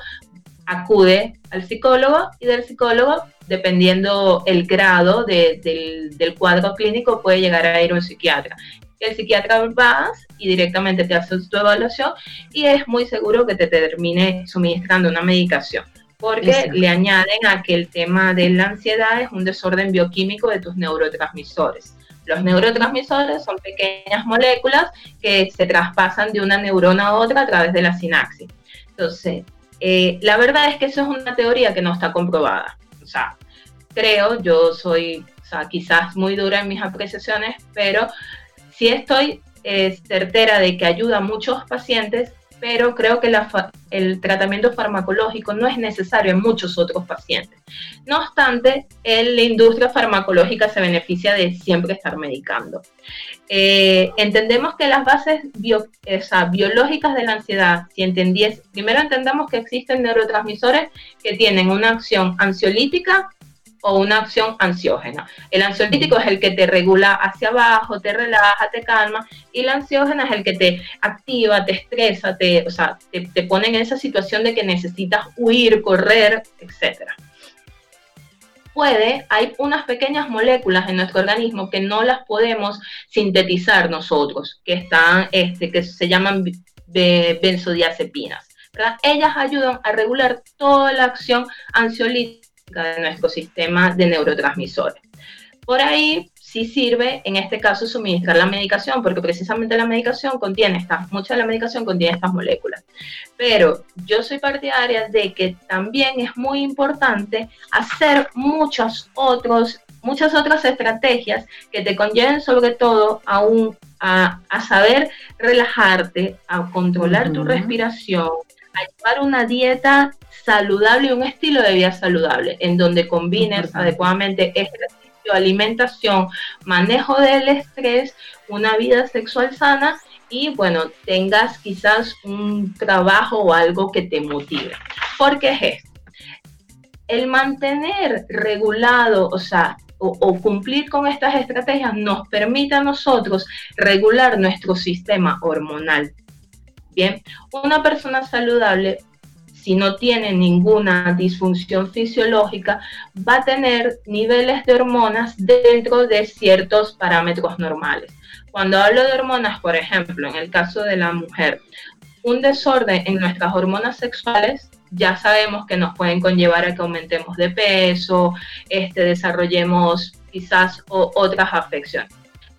acude 0.64 1.40
al 1.50 1.66
psicólogo 1.66 2.30
y 2.38 2.46
del 2.46 2.62
psicólogo, 2.62 3.24
dependiendo 3.48 4.44
el 4.46 4.64
grado 4.64 5.24
del, 5.24 6.36
cuadro 6.38 6.76
clínico, 6.76 7.20
puede 7.20 7.40
llegar 7.40 7.66
a 7.66 7.82
ir 7.82 7.90
a 7.90 7.94
un 7.96 8.02
psiquiatra. 8.02 8.56
El 9.00 9.14
psiquiatra 9.14 9.64
vas 9.68 10.26
y 10.38 10.48
directamente 10.48 11.04
te 11.04 11.14
hace 11.14 11.36
tu 11.48 11.56
evaluación 11.56 12.12
y 12.52 12.64
es 12.66 12.86
muy 12.88 13.06
seguro 13.06 13.46
que 13.46 13.54
te 13.54 13.66
termine 13.66 14.46
suministrando 14.46 15.08
una 15.08 15.22
medicación 15.22 15.84
porque 16.18 16.68
le 16.72 16.88
añaden 16.88 17.46
a 17.46 17.62
que 17.62 17.74
el 17.74 17.88
tema 17.88 18.34
de 18.34 18.50
la 18.50 18.66
ansiedad 18.66 19.22
es 19.22 19.30
un 19.30 19.44
desorden 19.44 19.92
bioquímico 19.92 20.48
de 20.48 20.58
tus 20.58 20.76
neurotransmisores. 20.76 21.94
Los 22.26 22.42
neurotransmisores 22.42 23.44
son 23.44 23.56
pequeñas 23.58 24.26
moléculas 24.26 24.90
que 25.22 25.48
se 25.56 25.66
traspasan 25.66 26.32
de 26.32 26.40
una 26.40 26.58
neurona 26.58 27.06
a 27.06 27.14
otra 27.14 27.42
a 27.42 27.46
través 27.46 27.72
de 27.72 27.82
la 27.82 27.96
sinapsis. 27.96 28.48
Entonces, 28.90 29.44
eh, 29.78 30.18
la 30.22 30.36
verdad 30.36 30.70
es 30.70 30.76
que 30.76 30.86
eso 30.86 31.02
es 31.02 31.08
una 31.08 31.36
teoría 31.36 31.72
que 31.72 31.82
no 31.82 31.92
está 31.92 32.12
comprobada. 32.12 32.76
O 33.00 33.06
sea, 33.06 33.36
creo, 33.94 34.42
yo 34.42 34.74
soy 34.74 35.24
o 35.40 35.44
sea, 35.48 35.66
quizás 35.66 36.14
muy 36.14 36.36
dura 36.36 36.60
en 36.60 36.68
mis 36.68 36.82
apreciaciones, 36.82 37.56
pero 37.72 38.08
sí 38.78 38.88
estoy 38.88 39.42
eh, 39.64 39.98
certera 40.06 40.60
de 40.60 40.78
que 40.78 40.86
ayuda 40.86 41.18
a 41.18 41.20
muchos 41.20 41.64
pacientes 41.64 42.32
pero 42.60 42.94
creo 42.94 43.20
que 43.20 43.32
el 43.90 44.20
tratamiento 44.20 44.72
farmacológico 44.72 45.52
no 45.52 45.66
es 45.66 45.78
necesario 45.78 46.32
en 46.32 46.40
muchos 46.40 46.78
otros 46.78 47.04
pacientes. 47.04 47.60
No 48.06 48.18
obstante, 48.18 48.86
la 49.04 49.42
industria 49.42 49.88
farmacológica 49.90 50.68
se 50.68 50.80
beneficia 50.80 51.34
de 51.34 51.54
siempre 51.54 51.94
estar 51.94 52.16
medicando. 52.16 52.82
Eh, 53.48 54.10
entendemos 54.16 54.74
que 54.76 54.88
las 54.88 55.04
bases 55.04 55.42
biológicas 55.54 57.14
de 57.14 57.24
la 57.24 57.32
ansiedad, 57.34 57.82
si 57.94 58.02
entendies, 58.02 58.62
primero 58.72 59.00
entendamos 59.00 59.50
que 59.50 59.58
existen 59.58 60.02
neurotransmisores 60.02 60.90
que 61.22 61.36
tienen 61.36 61.70
una 61.70 61.90
acción 61.90 62.34
ansiolítica 62.38 63.30
o 63.82 63.98
una 63.98 64.18
acción 64.18 64.56
ansiógena. 64.58 65.28
El 65.50 65.62
ansiolítico 65.62 66.18
es 66.18 66.26
el 66.26 66.40
que 66.40 66.50
te 66.52 66.66
regula 66.66 67.14
hacia 67.14 67.48
abajo, 67.48 68.00
te 68.00 68.12
relaja, 68.12 68.68
te 68.72 68.82
calma, 68.82 69.26
y 69.52 69.62
la 69.62 69.74
ansiógena 69.74 70.24
es 70.24 70.32
el 70.32 70.44
que 70.44 70.54
te 70.54 70.82
activa, 71.00 71.64
te 71.64 71.72
estresa, 71.72 72.36
te, 72.36 72.66
o 72.66 72.70
sea, 72.70 72.98
te, 73.10 73.42
pone 73.44 73.68
en 73.68 73.76
esa 73.76 73.96
situación 73.96 74.44
de 74.44 74.54
que 74.54 74.64
necesitas 74.64 75.26
huir, 75.36 75.82
correr, 75.82 76.42
etc. 76.60 77.02
Puede, 78.74 79.26
hay 79.28 79.54
unas 79.58 79.84
pequeñas 79.84 80.28
moléculas 80.28 80.88
en 80.88 80.96
nuestro 80.96 81.20
organismo 81.20 81.70
que 81.70 81.80
no 81.80 82.02
las 82.02 82.24
podemos 82.26 82.80
sintetizar 83.08 83.90
nosotros, 83.90 84.60
que 84.64 84.74
están, 84.74 85.28
este, 85.32 85.70
que 85.70 85.82
se 85.82 86.08
llaman 86.08 86.44
benzodiazepinas. 86.86 88.46
Ellas 89.02 89.32
ayudan 89.36 89.80
a 89.82 89.92
regular 89.92 90.42
toda 90.56 90.92
la 90.92 91.04
acción 91.04 91.46
ansiolítica 91.72 92.47
de 92.70 93.00
nuestro 93.00 93.28
sistema 93.28 93.94
de 93.94 94.06
neurotransmisores. 94.06 95.02
Por 95.64 95.80
ahí 95.80 96.30
sí 96.34 96.64
sirve 96.64 97.20
en 97.24 97.36
este 97.36 97.60
caso 97.60 97.86
suministrar 97.86 98.36
la 98.36 98.46
medicación, 98.46 99.02
porque 99.02 99.20
precisamente 99.20 99.76
la 99.76 99.84
medicación 99.84 100.38
contiene 100.38 100.78
estas, 100.78 101.12
mucha 101.12 101.34
de 101.34 101.40
la 101.40 101.46
medicación 101.46 101.84
contiene 101.84 102.14
estas 102.14 102.32
moléculas. 102.32 102.84
Pero 103.36 103.84
yo 104.06 104.22
soy 104.22 104.38
partidaria 104.38 105.08
de 105.08 105.34
que 105.34 105.56
también 105.68 106.20
es 106.20 106.34
muy 106.36 106.62
importante 106.62 107.50
hacer 107.70 108.28
muchos 108.34 109.10
otros 109.14 109.80
muchas 110.02 110.34
otras 110.34 110.64
estrategias 110.64 111.44
que 111.70 111.82
te 111.82 111.96
conlleven 111.96 112.40
sobre 112.40 112.70
todo 112.70 113.20
a, 113.26 113.40
un, 113.40 113.76
a, 114.00 114.40
saber 114.66 115.10
relajarte, 115.38 116.36
a 116.46 116.70
controlar 116.70 117.32
tu 117.32 117.44
respiración, 117.44 118.28
a 118.74 118.80
llevar 118.86 119.26
una 119.26 119.44
dieta 119.44 120.12
saludable 120.48 121.08
y 121.08 121.12
un 121.12 121.22
estilo 121.24 121.60
de 121.60 121.74
vida 121.74 121.92
saludable, 121.92 122.56
en 122.60 122.78
donde 122.78 123.06
combines 123.06 123.74
adecuadamente 123.76 124.50
ejercicio, 124.58 125.30
alimentación, 125.30 126.28
manejo 126.64 127.20
del 127.20 127.48
estrés, 127.48 128.14
una 128.48 128.78
vida 128.78 129.06
sexual 129.08 129.54
sana 129.54 130.00
y 130.30 130.54
bueno, 130.54 130.84
tengas 131.04 131.58
quizás 131.58 132.14
un 132.24 132.72
trabajo 132.74 133.40
o 133.40 133.52
algo 133.52 133.92
que 133.92 134.02
te 134.02 134.22
motive. 134.22 134.72
¿Por 135.18 135.38
qué 135.38 135.50
es 135.50 135.62
esto? 135.62 135.90
El 137.08 137.26
mantener 137.26 138.24
regulado, 138.30 139.28
o 139.28 139.38
sea, 139.38 139.76
o, 139.98 140.40
cumplir 140.40 140.88
con 140.88 141.06
estas 141.06 141.34
estrategias 141.34 141.92
nos 141.92 142.26
permite 142.28 142.74
a 142.74 142.82
nosotros 142.82 143.44
regular 143.76 144.38
nuestro 144.38 144.74
sistema 144.76 145.38
hormonal. 145.42 146.12
Bien, 146.92 147.22
una 147.52 147.82
persona 147.82 148.22
saludable, 148.24 148.98
si 149.68 149.74
no 149.74 149.96
tiene 149.96 150.32
ninguna 150.32 151.12
disfunción 151.12 151.92
fisiológica, 151.92 152.80
va 153.16 153.34
a 153.34 153.44
tener 153.44 153.98
niveles 154.06 154.64
de 154.64 154.72
hormonas 154.72 155.34
dentro 155.36 156.06
de 156.06 156.24
ciertos 156.24 156.94
parámetros 156.94 157.58
normales. 157.58 158.10
Cuando 158.50 158.78
hablo 158.78 159.04
de 159.04 159.12
hormonas, 159.12 159.60
por 159.60 159.76
ejemplo, 159.76 160.26
en 160.26 160.36
el 160.36 160.50
caso 160.50 160.84
de 160.84 160.96
la 160.96 161.12
mujer, 161.12 161.60
un 162.22 162.40
desorden 162.40 163.02
en 163.04 163.16
nuestras 163.16 163.54
hormonas 163.54 163.98
sexuales 163.98 164.70
ya 164.90 165.18
sabemos 165.18 165.66
que 165.66 165.76
nos 165.76 165.94
pueden 165.94 166.18
conllevar 166.18 166.64
a 166.64 166.74
que 166.74 166.80
aumentemos 166.80 167.36
de 167.36 167.50
peso, 167.50 168.32
este, 168.70 169.02
desarrollemos 169.02 170.14
quizás 170.32 170.82
otras 170.88 171.50
afecciones. 171.52 172.10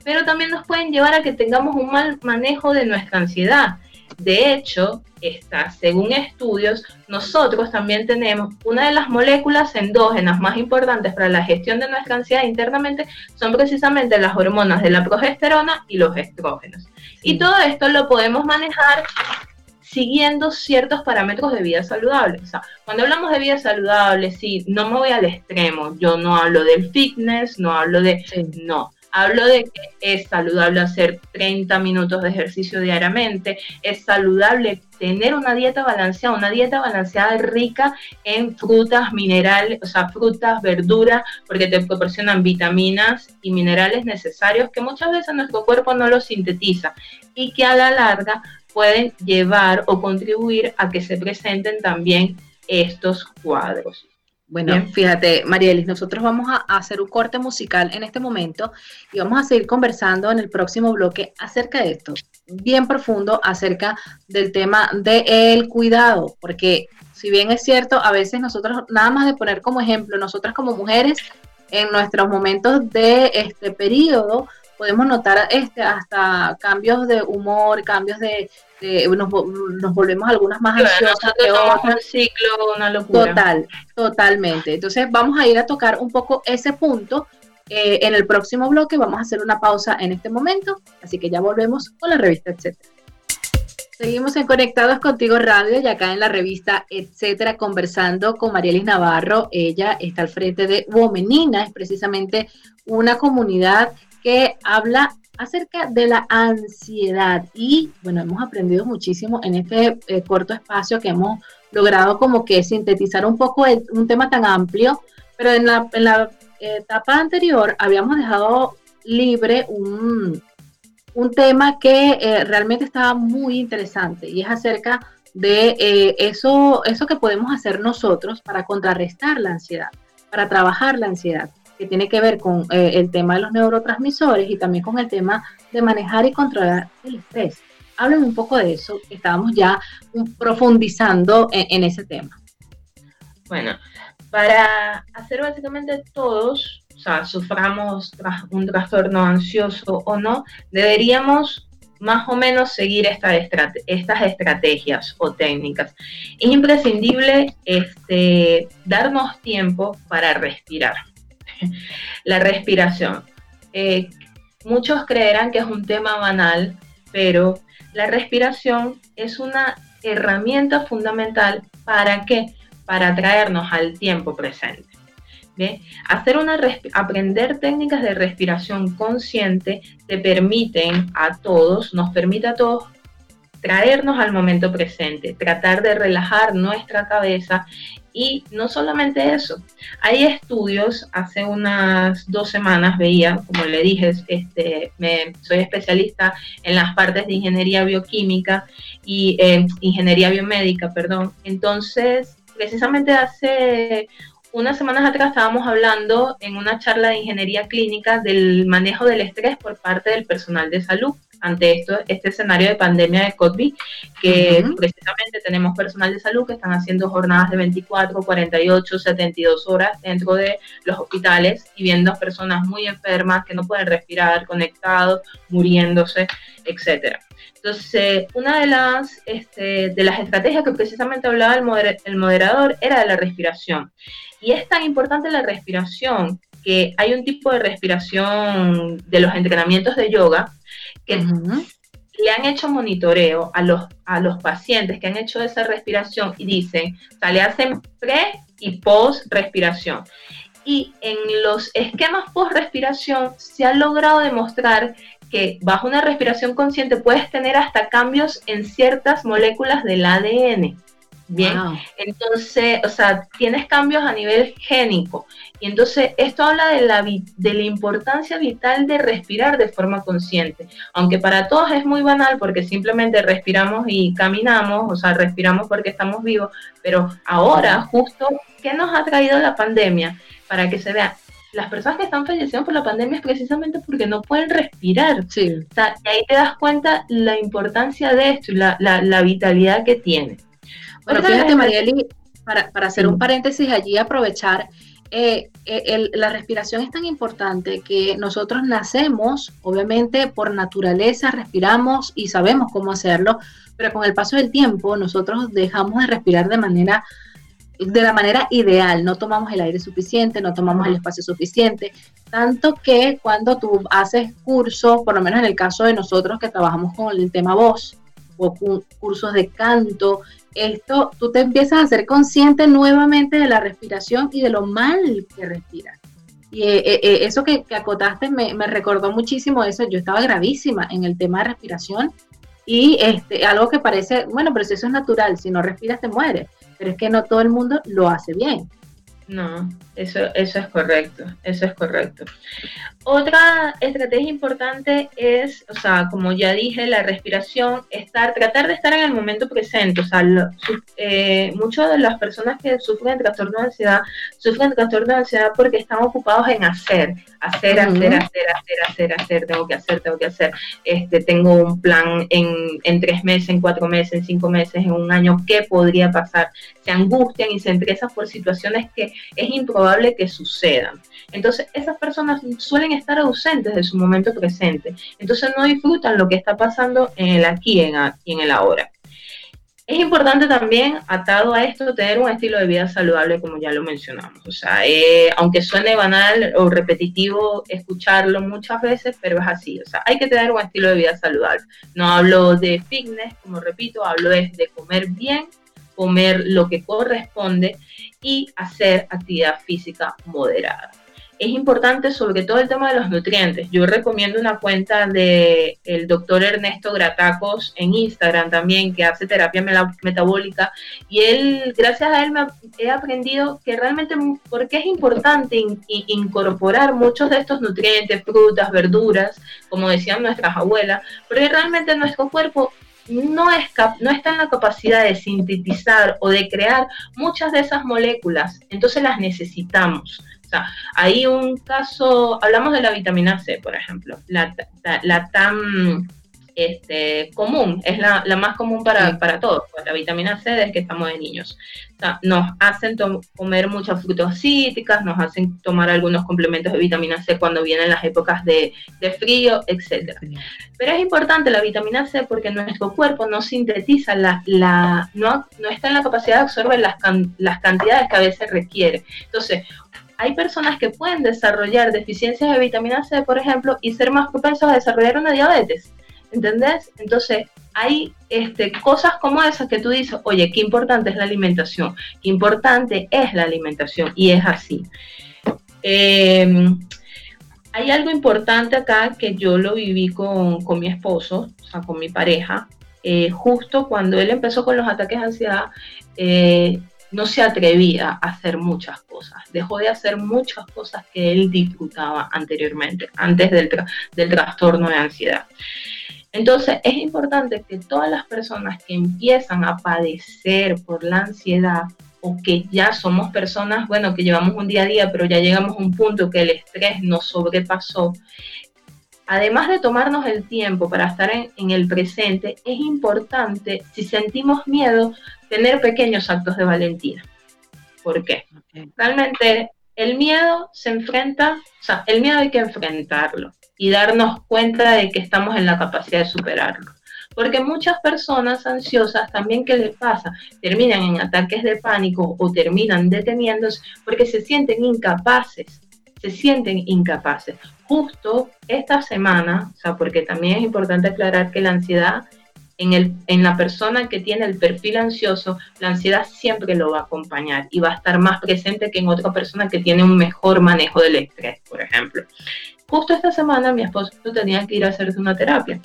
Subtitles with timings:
[0.04, 3.78] Pero también nos pueden llevar a que tengamos un mal manejo de nuestra ansiedad.
[4.20, 11.14] De hecho, está, según estudios, nosotros también tenemos una de las moléculas endógenas más importantes
[11.14, 15.98] para la gestión de nuestra ansiedad internamente, son precisamente las hormonas de la progesterona y
[15.98, 16.88] los estrógenos.
[17.24, 19.04] Y todo esto lo podemos manejar
[19.82, 22.40] siguiendo ciertos parámetros de vida saludable.
[22.44, 25.96] O sea, cuando hablamos de vida saludable, sí, no me voy al extremo.
[25.98, 28.24] Yo no hablo del fitness, no hablo de...
[28.64, 35.34] No, hablo de que es saludable hacer 30 minutos de ejercicio diariamente, es saludable tener
[35.34, 41.68] una dieta balanceada, una dieta balanceada rica en frutas, minerales, o sea, frutas, verduras, porque
[41.68, 46.94] te proporcionan vitaminas y minerales necesarios que muchas veces nuestro cuerpo no los sintetiza
[47.34, 48.44] y que a la larga
[48.74, 52.36] pueden llevar o contribuir a que se presenten también
[52.68, 54.09] estos cuadros.
[54.50, 58.72] Bueno, fíjate, Marielis, nosotros vamos a hacer un corte musical en este momento
[59.14, 62.16] y vamos a seguir conversando en el próximo bloque acerca de esto,
[62.48, 63.96] bien profundo acerca
[64.28, 69.36] del tema del cuidado, porque si bien es cierto, a veces nosotros, nada más de
[69.36, 71.20] poner como ejemplo, nosotras como mujeres,
[71.70, 74.48] en nuestros momentos de este periodo,
[74.80, 78.50] podemos notar este, hasta cambios de humor, cambios de,
[79.10, 82.02] nos, volvemos algunas más ansiosas que otras.
[82.02, 83.36] ciclo, una locura.
[83.36, 84.76] Total, totalmente.
[84.76, 87.28] Entonces vamos a ir a tocar un poco ese punto.
[87.68, 91.30] Eh, en el próximo bloque vamos a hacer una pausa en este momento, así que
[91.30, 92.90] ya volvemos con la revista, etcétera.
[93.92, 99.50] Seguimos en Conectados Contigo Radio y acá en la revista Etcétera conversando con Marielis Navarro.
[99.52, 102.48] Ella está al frente de Womenina, es precisamente
[102.86, 103.92] una comunidad
[104.24, 107.46] que habla acerca de la ansiedad.
[107.54, 111.40] Y bueno, hemos aprendido muchísimo en este eh, corto espacio que hemos
[111.72, 115.02] logrado como que sintetizar un poco un tema tan amplio,
[115.38, 116.30] pero en la, en la
[116.60, 120.42] etapa anterior habíamos dejado libre un,
[121.14, 125.00] un tema que eh, realmente estaba muy interesante y es acerca
[125.34, 129.90] de eh, eso, eso que podemos hacer nosotros para contrarrestar la ansiedad,
[130.30, 134.50] para trabajar la ansiedad que tiene que ver con eh, el tema de los neurotransmisores
[134.50, 137.62] y también con el tema de manejar y controlar el estrés.
[137.96, 139.80] Háblame un poco de eso, que estábamos ya
[140.38, 142.38] profundizando en, ese tema.
[143.48, 143.78] Bueno,
[144.30, 148.12] para hacer básicamente todos, o sea, suframos
[148.52, 153.36] un trastorno ansioso o no, deberíamos más o menos seguir estas
[153.86, 155.94] estrategias o técnicas.
[156.40, 160.96] Es imprescindible este, darnos tiempo para respirar.
[162.24, 163.24] la respiración.
[163.74, 164.10] Eh,
[164.66, 166.78] muchos creerán que es un tema banal,
[167.12, 167.60] pero
[167.94, 172.54] la respiración es una herramienta fundamental para qué?
[172.86, 175.00] Para traernos al tiempo presente.
[176.08, 176.58] Hacer una
[176.94, 182.86] aprender técnicas de respiración consciente te permiten a todos, nos permite a todos
[183.62, 187.66] traernos al momento presente, tratar de relajar nuestra cabeza
[188.12, 189.64] y no solamente eso,
[190.02, 196.76] hay estudios, hace unas dos semanas veía, como le dije, este, me, soy especialista en
[196.76, 198.66] las partes de ingeniería bioquímica
[199.06, 201.34] y eh, ingeniería biomédica, perdón.
[201.44, 204.08] Entonces, precisamente hace
[204.52, 209.56] unas semanas atrás estábamos hablando en una charla de ingeniería clínica del manejo del estrés
[209.58, 213.74] por parte del personal de salud ante esto, este escenario de pandemia de COVID,
[214.22, 220.02] que precisamente tenemos personal de salud que están haciendo jornadas de 24, 48, 72 horas
[220.02, 225.22] dentro de los hospitales y viendo a personas muy enfermas que no pueden respirar, conectados,
[225.50, 226.28] muriéndose,
[226.66, 227.20] etcétera.
[227.56, 233.02] Entonces, una de las, este, de las estrategias que precisamente hablaba el, el moderador era
[233.02, 233.92] de la respiración.
[234.42, 239.96] Y es tan importante la respiración que hay un tipo de respiración de los entrenamientos
[239.96, 240.52] de yoga
[241.10, 241.18] que
[242.24, 246.46] le han hecho monitoreo a los, a los pacientes que han hecho esa respiración y
[246.46, 250.04] dicen, o sea, le hacen pre y post respiración.
[250.66, 254.96] Y en los esquemas post respiración se ha logrado demostrar
[255.32, 260.78] que bajo una respiración consciente puedes tener hasta cambios en ciertas moléculas del ADN.
[261.32, 261.56] Bien,
[261.96, 265.28] entonces, o sea, tienes cambios a nivel génico.
[265.60, 270.68] Y entonces esto habla de la, de la importancia vital de respirar de forma consciente.
[270.92, 275.92] Aunque para todos es muy banal porque simplemente respiramos y caminamos, o sea, respiramos porque
[275.92, 276.50] estamos vivos.
[276.82, 278.28] Pero ahora, justo,
[278.64, 280.20] ¿qué nos ha traído la pandemia?
[280.48, 281.16] Para que se vea,
[281.54, 285.26] las personas que están falleciendo por la pandemia es precisamente porque no pueden respirar.
[285.30, 285.58] Sí.
[285.70, 289.22] O sea, y ahí te das cuenta la importancia de esto y la, la, la
[289.22, 290.38] vitalidad que tiene.
[291.10, 292.08] Bueno, fíjate, Marieli,
[292.44, 294.70] para, para hacer un paréntesis allí, aprovechar,
[295.12, 302.28] eh, eh, la respiración es tan importante que nosotros nacemos, obviamente por naturaleza respiramos y
[302.28, 303.40] sabemos cómo hacerlo,
[303.76, 307.04] pero con el paso del tiempo nosotros dejamos de respirar de manera
[307.80, 311.94] de la manera ideal, no tomamos el aire suficiente, no tomamos el espacio suficiente,
[312.30, 316.50] tanto que cuando tú haces cursos, por lo menos en el caso de nosotros que
[316.50, 317.98] trabajamos con el tema voz
[318.36, 318.54] o
[319.00, 320.22] cursos de canto,
[320.56, 325.28] esto, tú te empiezas a ser consciente nuevamente de la respiración y de lo mal
[325.36, 326.00] que respiras.
[326.52, 329.88] Y eh, eh, eh, eso que, acotaste me, recordó muchísimo eso.
[329.90, 332.12] Yo estaba gravísima en el tema de respiración
[332.66, 336.08] y este, algo que parece, bueno, pero si eso es natural, si no respiras te
[336.08, 336.48] mueres.
[336.78, 338.70] Pero es que no todo el mundo lo hace bien.
[339.30, 342.26] No, eso, eso es correcto, eso es correcto.
[343.04, 348.92] Otra estrategia importante es, o sea, como ya dije, la respiración, estar, tratar de estar
[348.92, 350.02] en el momento presente.
[350.02, 350.24] O sea,
[350.98, 354.02] eh, muchas de las personas que sufren trastorno de ansiedad
[354.40, 359.46] sufren trastorno de ansiedad porque están ocupados en hacer, hacer, hacer, hacer, hacer, hacer, hacer,
[359.46, 360.52] tengo que hacer, tengo que hacer.
[360.84, 364.92] Este, tengo un plan en, en tres meses, en cuatro meses, en cinco meses, en
[364.92, 366.50] un año, ¿qué podría pasar?
[366.84, 371.02] Se angustian y se estresan por situaciones que es improbable que sucedan.
[371.32, 374.96] Entonces, esas personas suelen estar ausentes de su momento presente.
[375.20, 377.82] Entonces, no disfrutan lo que está pasando en el aquí
[378.26, 378.92] y en el ahora.
[379.90, 383.82] Es importante también, atado a esto, tener un estilo de vida saludable, como ya lo
[383.82, 384.46] mencionamos.
[384.46, 389.80] O sea, eh, aunque suene banal o repetitivo escucharlo muchas veces, pero es así.
[389.80, 391.64] O sea, hay que tener un estilo de vida saludable.
[391.96, 395.48] No hablo de fitness, como repito, hablo de comer bien,
[395.96, 397.76] comer lo que corresponde
[398.22, 400.92] y hacer actividad física moderada.
[401.40, 403.72] Es importante sobre todo el tema de los nutrientes.
[403.72, 409.64] Yo recomiendo una cuenta de el doctor Ernesto Gratacos en Instagram también, que hace terapia
[410.04, 410.74] metabólica.
[411.08, 412.46] Y él, gracias a él, me
[412.78, 414.16] he aprendido que realmente,
[414.50, 421.48] porque es importante incorporar muchos de estos nutrientes, frutas, verduras, como decían nuestras abuelas, porque
[421.48, 422.74] realmente nuestro cuerpo
[423.10, 423.66] no, es
[424.00, 429.04] no está en la capacidad de sintetizar o de crear muchas de esas moléculas, entonces
[429.04, 430.24] las necesitamos.
[430.46, 434.56] O sea, hay un caso, hablamos de la vitamina C, por ejemplo, la,
[435.04, 436.10] la, tan
[436.56, 440.80] este, común, es la, más común para, para, todos, pues, la vitamina C desde que
[440.80, 441.58] estamos de niños.
[441.96, 442.96] O sea, nos hacen
[443.36, 448.04] comer muchas frutas cítricas, nos hacen tomar algunos complementos de vitamina C cuando vienen las
[448.04, 450.18] épocas de, de frío, etc.
[450.78, 455.70] Pero es importante la vitamina C porque nuestro cuerpo no sintetiza, la, la, no, no
[455.70, 456.96] está en la capacidad de absorber las,
[457.38, 459.04] las cantidades que a veces requiere.
[459.26, 459.64] Entonces,
[460.20, 464.70] hay personas que pueden desarrollar deficiencias de vitamina C, por ejemplo, y ser más propensos
[464.70, 465.94] a desarrollar una diabetes.
[466.32, 466.92] ¿Entendés?
[466.98, 471.96] Entonces, hay este, cosas como esas que tú dices, oye, qué importante es la alimentación,
[472.22, 474.84] qué importante es la alimentación, y es así.
[475.82, 476.80] Em,
[477.72, 482.10] hay algo importante acá que yo lo viví con, mi esposo, o sea, con mi
[482.10, 482.68] pareja,
[483.02, 485.66] eh, justo cuando él empezó con los ataques de ansiedad,
[486.18, 486.80] eh,
[487.12, 492.30] no se atrevía a hacer muchas cosas, dejó de hacer muchas cosas que él disfrutaba
[492.32, 493.70] anteriormente, antes del,
[494.16, 495.46] del trastorno de ansiedad.
[496.32, 501.84] Entonces es importante que todas las personas que empiezan a padecer por la ansiedad
[502.22, 505.76] o que ya somos personas, bueno, que llevamos un día a día, pero ya llegamos
[505.76, 508.14] a un punto que el estrés nos sobrepasó,
[509.26, 515.14] además de tomarnos el tiempo para estar en, el presente, es importante, si sentimos miedo,
[515.50, 517.24] tener pequeños actos de valentía.
[518.04, 518.46] ¿Por qué?
[518.98, 524.92] Realmente el miedo se enfrenta, o sea, el miedo hay que enfrentarlo y darnos cuenta
[524.92, 526.92] de que estamos en la capacidad de superarlo.
[527.34, 530.34] Porque muchas personas ansiosas también, ¿qué les pasa?
[530.62, 535.82] Terminan en ataques de pánico o terminan deteniéndose porque se sienten incapaces,
[536.22, 537.56] se sienten incapaces.
[537.86, 542.24] Justo esta semana, o sea, porque también es importante aclarar que la ansiedad
[542.78, 547.00] en, el, en la persona que tiene el perfil ansioso, la ansiedad siempre lo va
[547.00, 550.18] a acompañar y va a estar más presente que en otra persona que tiene un
[550.18, 552.24] mejor manejo del estrés, por ejemplo.
[552.90, 555.80] Justo esta semana mi esposo tenía que ir a hacerse una terapia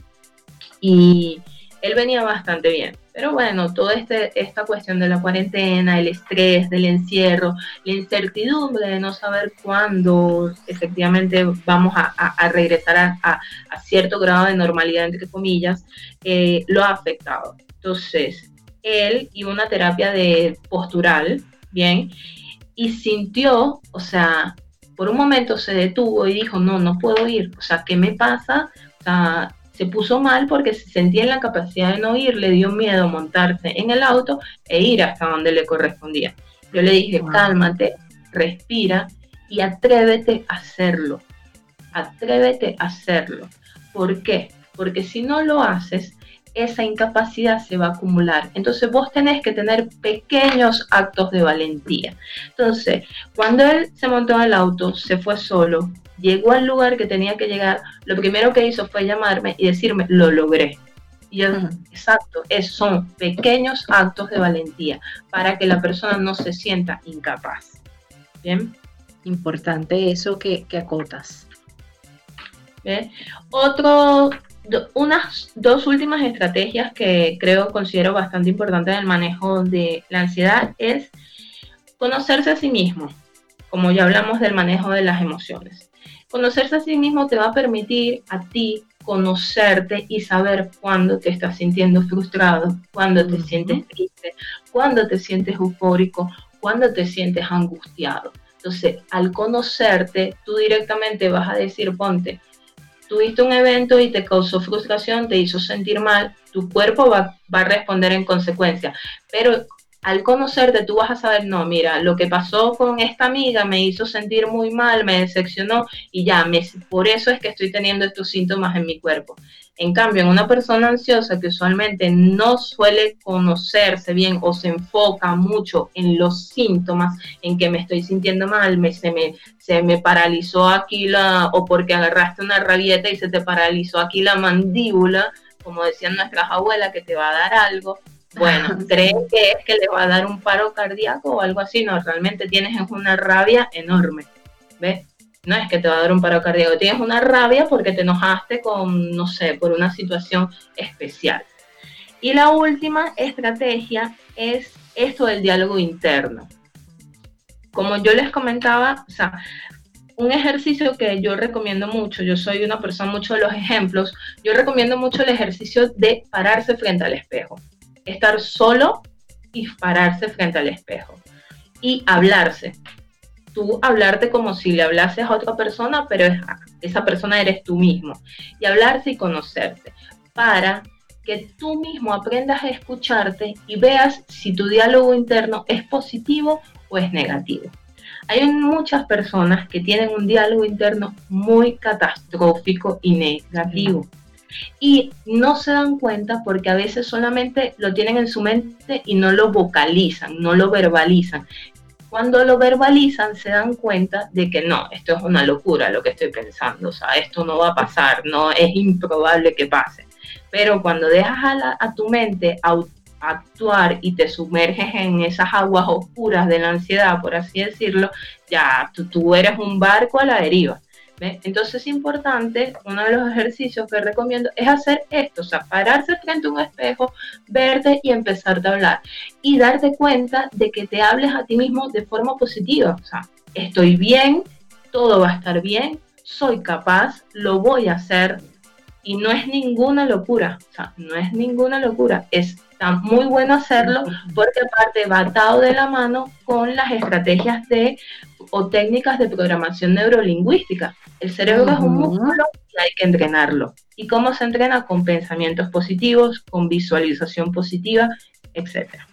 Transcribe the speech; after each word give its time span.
y 0.80 1.40
él 1.82 1.94
venía 1.94 2.22
bastante 2.22 2.70
bien. 2.70 2.96
Pero 3.12 3.32
bueno, 3.32 3.72
toda 3.72 3.92
este, 3.92 4.32
esta 4.40 4.64
cuestión 4.64 4.98
de 4.98 5.08
la 5.08 5.20
cuarentena, 5.20 6.00
el 6.00 6.08
estrés 6.08 6.68
del 6.68 6.86
encierro, 6.86 7.54
la 7.84 7.92
incertidumbre 7.92 8.88
de 8.88 8.98
no 8.98 9.12
saber 9.12 9.52
cuándo 9.62 10.52
efectivamente 10.66 11.44
vamos 11.64 11.94
a, 11.94 12.48
regresar 12.48 13.18
a, 13.22 13.40
cierto 13.84 14.18
grado 14.18 14.46
de 14.46 14.56
normalidad, 14.56 15.04
entre 15.04 15.28
comillas, 15.28 15.84
eh, 16.24 16.64
lo 16.68 16.82
ha 16.82 16.90
afectado. 16.90 17.54
Entonces, 17.76 18.50
él 18.82 19.28
iba 19.32 19.50
a 19.50 19.54
una 19.54 19.68
terapia 19.68 20.10
de 20.10 20.58
postural, 20.68 21.42
¿bien? 21.70 22.10
Y 22.74 22.92
sintió, 22.92 23.80
o 23.92 24.00
sea, 24.00 24.56
por 24.96 25.08
un 25.08 25.16
momento 25.16 25.58
se 25.58 25.74
detuvo 25.74 26.26
y 26.26 26.34
dijo, 26.34 26.58
no, 26.58 26.78
no 26.78 26.98
puedo 26.98 27.26
ir, 27.26 27.50
o 27.58 27.62
sea, 27.62 27.84
¿qué 27.84 27.96
me 27.96 28.12
pasa? 28.12 28.70
O 29.00 29.04
sea, 29.04 29.54
se 29.72 29.86
puso 29.86 30.20
mal 30.20 30.46
porque 30.46 30.72
se 30.72 30.88
sentía 30.88 31.24
en 31.24 31.30
la 31.30 31.40
capacidad 31.40 31.94
de 31.94 32.00
no 32.00 32.16
ir, 32.16 32.36
le 32.36 32.50
dio 32.50 32.70
miedo 32.70 33.08
montarse 33.08 33.72
en 33.76 33.90
el 33.90 34.02
auto 34.02 34.40
e 34.66 34.80
ir 34.80 35.02
hasta 35.02 35.26
donde 35.26 35.52
le 35.52 35.66
correspondía. 35.66 36.34
Yo 36.72 36.80
le 36.80 36.92
dije, 36.92 37.20
cálmate, 37.30 37.94
respira 38.32 39.08
y 39.48 39.60
atrévete 39.60 40.44
a 40.48 40.54
hacerlo. 40.54 41.20
Atrévete 41.92 42.76
a 42.78 42.86
hacerlo. 42.86 43.48
¿Por 43.92 44.22
qué? 44.22 44.52
Porque 44.76 45.02
si 45.02 45.22
no 45.22 45.42
lo 45.42 45.60
haces, 45.60 46.16
esa 46.54 46.84
incapacidad 46.84 47.58
se 47.58 47.76
va 47.76 47.86
a 47.86 47.90
acumular. 47.90 48.50
Entonces 48.54 48.90
vos 48.90 49.10
tenés 49.12 49.42
que 49.42 49.52
tener 49.52 49.88
pequeños 50.00 50.86
actos 50.90 51.30
de 51.30 51.42
valentía. 51.42 52.16
Entonces, 52.48 53.04
cuando 53.34 53.64
él 53.64 53.90
se 53.94 54.08
montó 54.08 54.34
en 54.34 54.42
el 54.42 54.54
auto, 54.54 54.94
se 54.94 55.18
fue 55.18 55.36
solo, 55.36 55.90
llegó 56.18 56.52
al 56.52 56.66
lugar 56.66 56.96
que 56.96 57.06
tenía 57.06 57.36
que 57.36 57.48
llegar, 57.48 57.82
lo 58.04 58.16
primero 58.16 58.52
que 58.52 58.66
hizo 58.66 58.86
fue 58.88 59.04
llamarme 59.04 59.54
y 59.58 59.66
decirme, 59.66 60.06
lo 60.08 60.30
logré. 60.30 60.78
Y 61.30 61.38
yo, 61.38 61.48
exacto, 61.90 62.42
es, 62.48 62.70
son 62.70 63.08
pequeños 63.14 63.84
actos 63.88 64.30
de 64.30 64.38
valentía 64.38 65.00
para 65.30 65.58
que 65.58 65.66
la 65.66 65.82
persona 65.82 66.16
no 66.16 66.34
se 66.34 66.52
sienta 66.52 67.00
incapaz. 67.04 67.80
Bien. 68.42 68.74
Importante 69.24 70.10
eso 70.10 70.38
que, 70.38 70.64
que 70.64 70.78
acotas. 70.78 71.48
Bien. 72.84 73.10
Otro, 73.50 74.30
unas 74.94 75.50
dos 75.54 75.86
últimas 75.86 76.22
estrategias 76.22 76.92
que 76.92 77.36
creo, 77.40 77.70
considero 77.70 78.12
bastante 78.12 78.50
importantes 78.50 78.94
en 78.94 79.00
el 79.00 79.06
manejo 79.06 79.62
de 79.62 80.04
la 80.08 80.20
ansiedad 80.20 80.74
es 80.78 81.10
conocerse 81.98 82.50
a 82.50 82.56
sí 82.56 82.70
mismo, 82.70 83.08
como 83.70 83.90
ya 83.90 84.04
hablamos 84.04 84.40
del 84.40 84.54
manejo 84.54 84.90
de 84.90 85.02
las 85.02 85.20
emociones. 85.20 85.90
Conocerse 86.30 86.76
a 86.76 86.80
sí 86.80 86.96
mismo 86.96 87.26
te 87.26 87.36
va 87.36 87.46
a 87.46 87.52
permitir 87.52 88.24
a 88.28 88.40
ti 88.40 88.84
conocerte 89.04 90.06
y 90.08 90.20
saber 90.20 90.70
cuándo 90.80 91.18
te 91.18 91.28
estás 91.28 91.58
sintiendo 91.58 92.02
frustrado, 92.02 92.76
cuándo 92.92 93.26
te 93.26 93.40
sientes 93.42 93.86
triste, 93.86 94.34
cuándo 94.72 95.06
te 95.06 95.18
sientes 95.18 95.56
eufórico, 95.56 96.30
cuándo 96.60 96.92
te 96.92 97.06
sientes 97.06 97.46
angustiado. 97.50 98.32
Entonces, 98.56 98.96
al 99.10 99.30
conocerte, 99.30 100.36
tú 100.46 100.56
directamente 100.56 101.28
vas 101.28 101.50
a 101.50 101.54
decir, 101.54 101.94
ponte, 101.96 102.40
tuviste 103.08 103.42
un 103.42 103.52
evento 103.52 103.98
y 103.98 104.10
te 104.10 104.24
causó 104.24 104.60
frustración, 104.60 105.28
te 105.28 105.36
hizo 105.36 105.58
sentir 105.58 106.00
mal, 106.00 106.34
tu 106.52 106.68
cuerpo 106.68 107.08
va, 107.08 107.38
va 107.52 107.60
a 107.60 107.64
responder 107.64 108.12
en 108.12 108.24
consecuencia. 108.24 108.94
Pero 109.30 109.66
al 110.04 110.22
conocerte 110.22 110.84
tú 110.84 110.96
vas 110.96 111.10
a 111.10 111.16
saber, 111.16 111.46
no, 111.46 111.64
mira, 111.64 112.00
lo 112.00 112.14
que 112.14 112.26
pasó 112.26 112.74
con 112.74 113.00
esta 113.00 113.24
amiga 113.24 113.64
me 113.64 113.82
hizo 113.82 114.04
sentir 114.04 114.46
muy 114.46 114.70
mal, 114.70 115.02
me 115.02 115.20
decepcionó 115.20 115.86
y 116.12 116.24
ya, 116.24 116.44
me, 116.44 116.60
por 116.90 117.08
eso 117.08 117.30
es 117.30 117.40
que 117.40 117.48
estoy 117.48 117.72
teniendo 117.72 118.04
estos 118.04 118.28
síntomas 118.28 118.76
en 118.76 118.84
mi 118.84 119.00
cuerpo. 119.00 119.34
En 119.76 119.94
cambio, 119.94 120.22
en 120.22 120.28
una 120.28 120.46
persona 120.46 120.88
ansiosa 120.88 121.40
que 121.40 121.48
usualmente 121.48 122.10
no 122.10 122.58
suele 122.58 123.16
conocerse 123.24 124.12
bien 124.12 124.38
o 124.42 124.52
se 124.52 124.68
enfoca 124.68 125.34
mucho 125.36 125.90
en 125.94 126.18
los 126.18 126.48
síntomas, 126.48 127.18
en 127.40 127.56
que 127.56 127.70
me 127.70 127.78
estoy 127.78 128.02
sintiendo 128.02 128.46
mal, 128.46 128.76
me, 128.76 128.92
se, 128.92 129.10
me, 129.10 129.34
se 129.58 129.82
me 129.82 129.98
paralizó 129.98 130.68
aquí 130.68 131.08
la, 131.08 131.46
o 131.54 131.64
porque 131.64 131.94
agarraste 131.94 132.42
una 132.42 132.60
rabieta 132.60 133.08
y 133.08 133.16
se 133.16 133.28
te 133.28 133.40
paralizó 133.40 133.98
aquí 133.98 134.22
la 134.22 134.36
mandíbula, 134.36 135.32
como 135.64 135.82
decían 135.82 136.14
nuestras 136.14 136.50
abuelas, 136.50 136.92
que 136.92 137.00
te 137.00 137.16
va 137.16 137.30
a 137.30 137.32
dar 137.32 137.54
algo, 137.54 137.98
bueno, 138.36 138.78
creen 138.88 139.26
que 139.30 139.52
es 139.52 139.64
que 139.64 139.74
le 139.74 139.88
va 139.92 140.02
a 140.02 140.08
dar 140.08 140.26
un 140.26 140.40
paro 140.40 140.72
cardíaco 140.72 141.36
o 141.36 141.40
algo 141.40 141.60
así, 141.60 141.84
no, 141.84 142.00
realmente 142.00 142.46
tienes 142.46 142.78
una 142.90 143.16
rabia 143.16 143.68
enorme, 143.72 144.24
¿ves? 144.80 145.06
No 145.44 145.56
es 145.56 145.68
que 145.68 145.78
te 145.78 145.88
va 145.88 145.98
a 145.98 146.00
dar 146.00 146.12
un 146.12 146.22
paro 146.22 146.42
cardíaco, 146.42 146.78
tienes 146.78 147.00
una 147.00 147.20
rabia 147.20 147.66
porque 147.68 147.92
te 147.92 148.00
enojaste 148.00 148.60
con, 148.60 149.10
no 149.10 149.26
sé, 149.26 149.54
por 149.54 149.72
una 149.72 149.92
situación 149.92 150.48
especial. 150.76 151.42
Y 152.20 152.32
la 152.32 152.48
última 152.50 153.12
estrategia 153.16 154.16
es 154.36 154.72
esto 154.94 155.26
del 155.26 155.42
diálogo 155.42 155.78
interno. 155.78 156.48
Como 157.72 157.96
yo 157.98 158.14
les 158.14 158.30
comentaba, 158.30 159.04
o 159.06 159.10
sea, 159.10 159.38
un 160.16 160.32
ejercicio 160.32 160.96
que 160.96 161.20
yo 161.20 161.36
recomiendo 161.36 161.88
mucho, 161.88 162.22
yo 162.22 162.38
soy 162.38 162.64
una 162.64 162.80
persona 162.80 163.10
mucho 163.10 163.34
de 163.34 163.40
los 163.40 163.52
ejemplos, 163.52 164.14
yo 164.42 164.54
recomiendo 164.54 164.96
mucho 164.96 165.22
el 165.22 165.28
ejercicio 165.28 165.88
de 165.96 166.22
pararse 166.30 166.76
frente 166.78 167.04
al 167.04 167.12
espejo 167.12 167.60
estar 168.04 168.40
solo 168.40 169.02
y 169.52 169.68
pararse 169.68 170.28
frente 170.28 170.58
al 170.58 170.68
espejo 170.68 171.14
y 171.80 172.02
hablarse. 172.06 172.72
Tú 173.52 173.78
hablarte 173.82 174.30
como 174.30 174.54
si 174.54 174.72
le 174.72 174.82
hablases 174.82 175.24
a 175.24 175.34
otra 175.34 175.56
persona, 175.56 176.06
pero 176.08 176.34
esa 176.80 177.04
persona 177.04 177.40
eres 177.40 177.62
tú 177.62 177.78
mismo. 177.78 178.14
Y 178.58 178.66
hablarse 178.66 179.12
y 179.12 179.16
conocerte 179.16 179.92
para 180.32 180.82
que 181.22 181.48
tú 181.56 181.80
mismo 181.80 182.12
aprendas 182.12 182.62
a 182.62 182.68
escucharte 182.68 183.54
y 183.66 183.78
veas 183.78 184.24
si 184.28 184.52
tu 184.52 184.68
diálogo 184.68 185.14
interno 185.14 185.64
es 185.68 185.84
positivo 185.84 186.60
o 186.88 186.98
es 186.98 187.12
negativo. 187.12 187.70
Hay 188.28 188.44
muchas 188.46 189.06
personas 189.06 189.68
que 189.68 189.80
tienen 189.80 190.10
un 190.10 190.26
diálogo 190.26 190.64
interno 190.64 191.14
muy 191.28 191.76
catastrófico 191.76 192.98
y 193.02 193.14
negativo 193.14 194.06
y 194.80 195.10
no 195.26 195.56
se 195.56 195.72
dan 195.72 195.98
cuenta 195.98 196.42
porque 196.44 196.70
a 196.70 196.74
veces 196.74 197.06
solamente 197.06 197.74
lo 197.78 197.94
tienen 197.94 198.16
en 198.16 198.28
su 198.28 198.40
mente 198.40 199.02
y 199.04 199.14
no 199.14 199.32
lo 199.32 199.52
vocalizan, 199.52 200.40
no 200.40 200.54
lo 200.54 200.70
verbalizan. 200.70 201.46
Cuando 202.10 202.44
lo 202.44 202.58
verbalizan 202.58 203.34
se 203.34 203.50
dan 203.50 203.74
cuenta 203.74 204.28
de 204.32 204.48
que 204.48 204.62
no, 204.62 204.88
esto 204.92 205.16
es 205.16 205.22
una 205.22 205.44
locura 205.44 205.90
lo 205.90 206.02
que 206.02 206.10
estoy 206.10 206.30
pensando, 206.30 206.90
o 206.90 206.92
sea, 206.92 207.08
esto 207.16 207.44
no 207.44 207.58
va 207.58 207.68
a 207.68 207.74
pasar, 207.74 208.22
no 208.24 208.52
es 208.52 208.70
improbable 208.74 209.54
que 209.54 209.66
pase. 209.66 210.06
Pero 210.50 210.80
cuando 210.80 211.08
dejas 211.08 211.76
a, 211.80 211.94
tu 211.94 212.08
mente 212.08 212.60
actuar 213.18 213.98
y 214.00 214.14
te 214.14 214.28
sumerges 214.28 214.94
en 214.94 215.22
esas 215.22 215.52
aguas 215.52 215.86
oscuras 215.88 216.46
de 216.46 216.60
la 216.60 216.70
ansiedad, 216.70 217.20
por 217.20 217.34
así 217.34 217.64
decirlo, 217.64 218.10
ya 218.48 218.92
tú 219.10 219.34
eres 219.34 219.58
un 219.58 219.80
barco 219.80 220.20
a 220.20 220.24
la 220.24 220.40
deriva. 220.40 220.80
Entonces 221.20 221.74
es 221.76 221.86
importante, 221.86 222.74
uno 222.84 223.04
de 223.04 223.16
los 223.16 223.30
ejercicios 223.30 223.86
que 223.90 224.00
recomiendo 224.00 224.50
es 224.56 224.68
hacer 224.68 225.02
esto, 225.10 225.42
o 225.42 225.44
sea, 225.44 225.60
pararse 225.60 226.16
frente 226.16 226.48
a 226.48 226.50
un 226.50 226.60
espejo, 226.60 227.12
verte 227.48 228.00
y 228.02 228.10
empezarte 228.10 228.68
a 228.68 228.72
hablar. 228.72 229.00
Y 229.40 229.58
darte 229.58 229.94
cuenta 229.96 230.48
de 230.52 230.70
que 230.70 230.86
te 230.86 231.02
hables 231.02 231.32
a 231.34 231.44
ti 231.44 231.56
mismo 231.56 231.88
de 231.88 232.04
forma 232.04 232.36
positiva. 232.36 232.96
O 233.00 233.04
sea, 233.04 233.28
estoy 233.54 233.96
bien, 233.96 234.42
todo 234.90 235.20
va 235.20 235.30
a 235.30 235.36
estar 235.36 235.60
bien, 235.60 236.00
soy 236.22 236.62
capaz, 236.62 237.24
lo 237.32 237.60
voy 237.60 237.88
a 237.88 237.94
hacer. 237.94 238.42
Y 239.02 239.16
no 239.16 239.30
es 239.30 239.46
ninguna 239.46 240.06
locura, 240.06 240.58
o 240.70 240.74
sea, 240.74 240.94
no 240.96 241.14
es 241.14 241.32
ninguna 241.34 241.78
locura, 241.78 242.26
está 242.84 242.96
muy 243.00 243.24
bueno 243.26 243.54
hacerlo 243.54 244.04
porque 244.34 244.60
aparte 244.60 245.06
va 245.06 245.20
atado 245.20 245.60
de 245.60 245.72
la 245.72 245.88
mano 245.88 246.30
con 246.44 246.76
las 246.76 246.90
estrategias 246.92 247.66
de 247.68 247.98
o 248.50 248.68
técnicas 248.68 249.18
de 249.18 249.28
programación 249.28 249.94
neurolingüística. 249.94 250.94
El 251.20 251.30
cerebro 251.30 251.72
es 251.72 251.78
un 251.78 251.94
músculo 251.94 252.44
y 252.54 252.82
hay 252.82 252.90
que 252.96 253.04
entrenarlo. 253.04 253.74
¿Y 253.96 254.06
cómo 254.06 254.34
se 254.34 254.44
entrena? 254.44 254.84
Con 254.84 255.04
pensamientos 255.04 255.70
positivos, 255.70 256.44
con 256.50 256.68
visualización 256.68 257.52
positiva, 257.52 258.08
etcétera. 258.52 259.08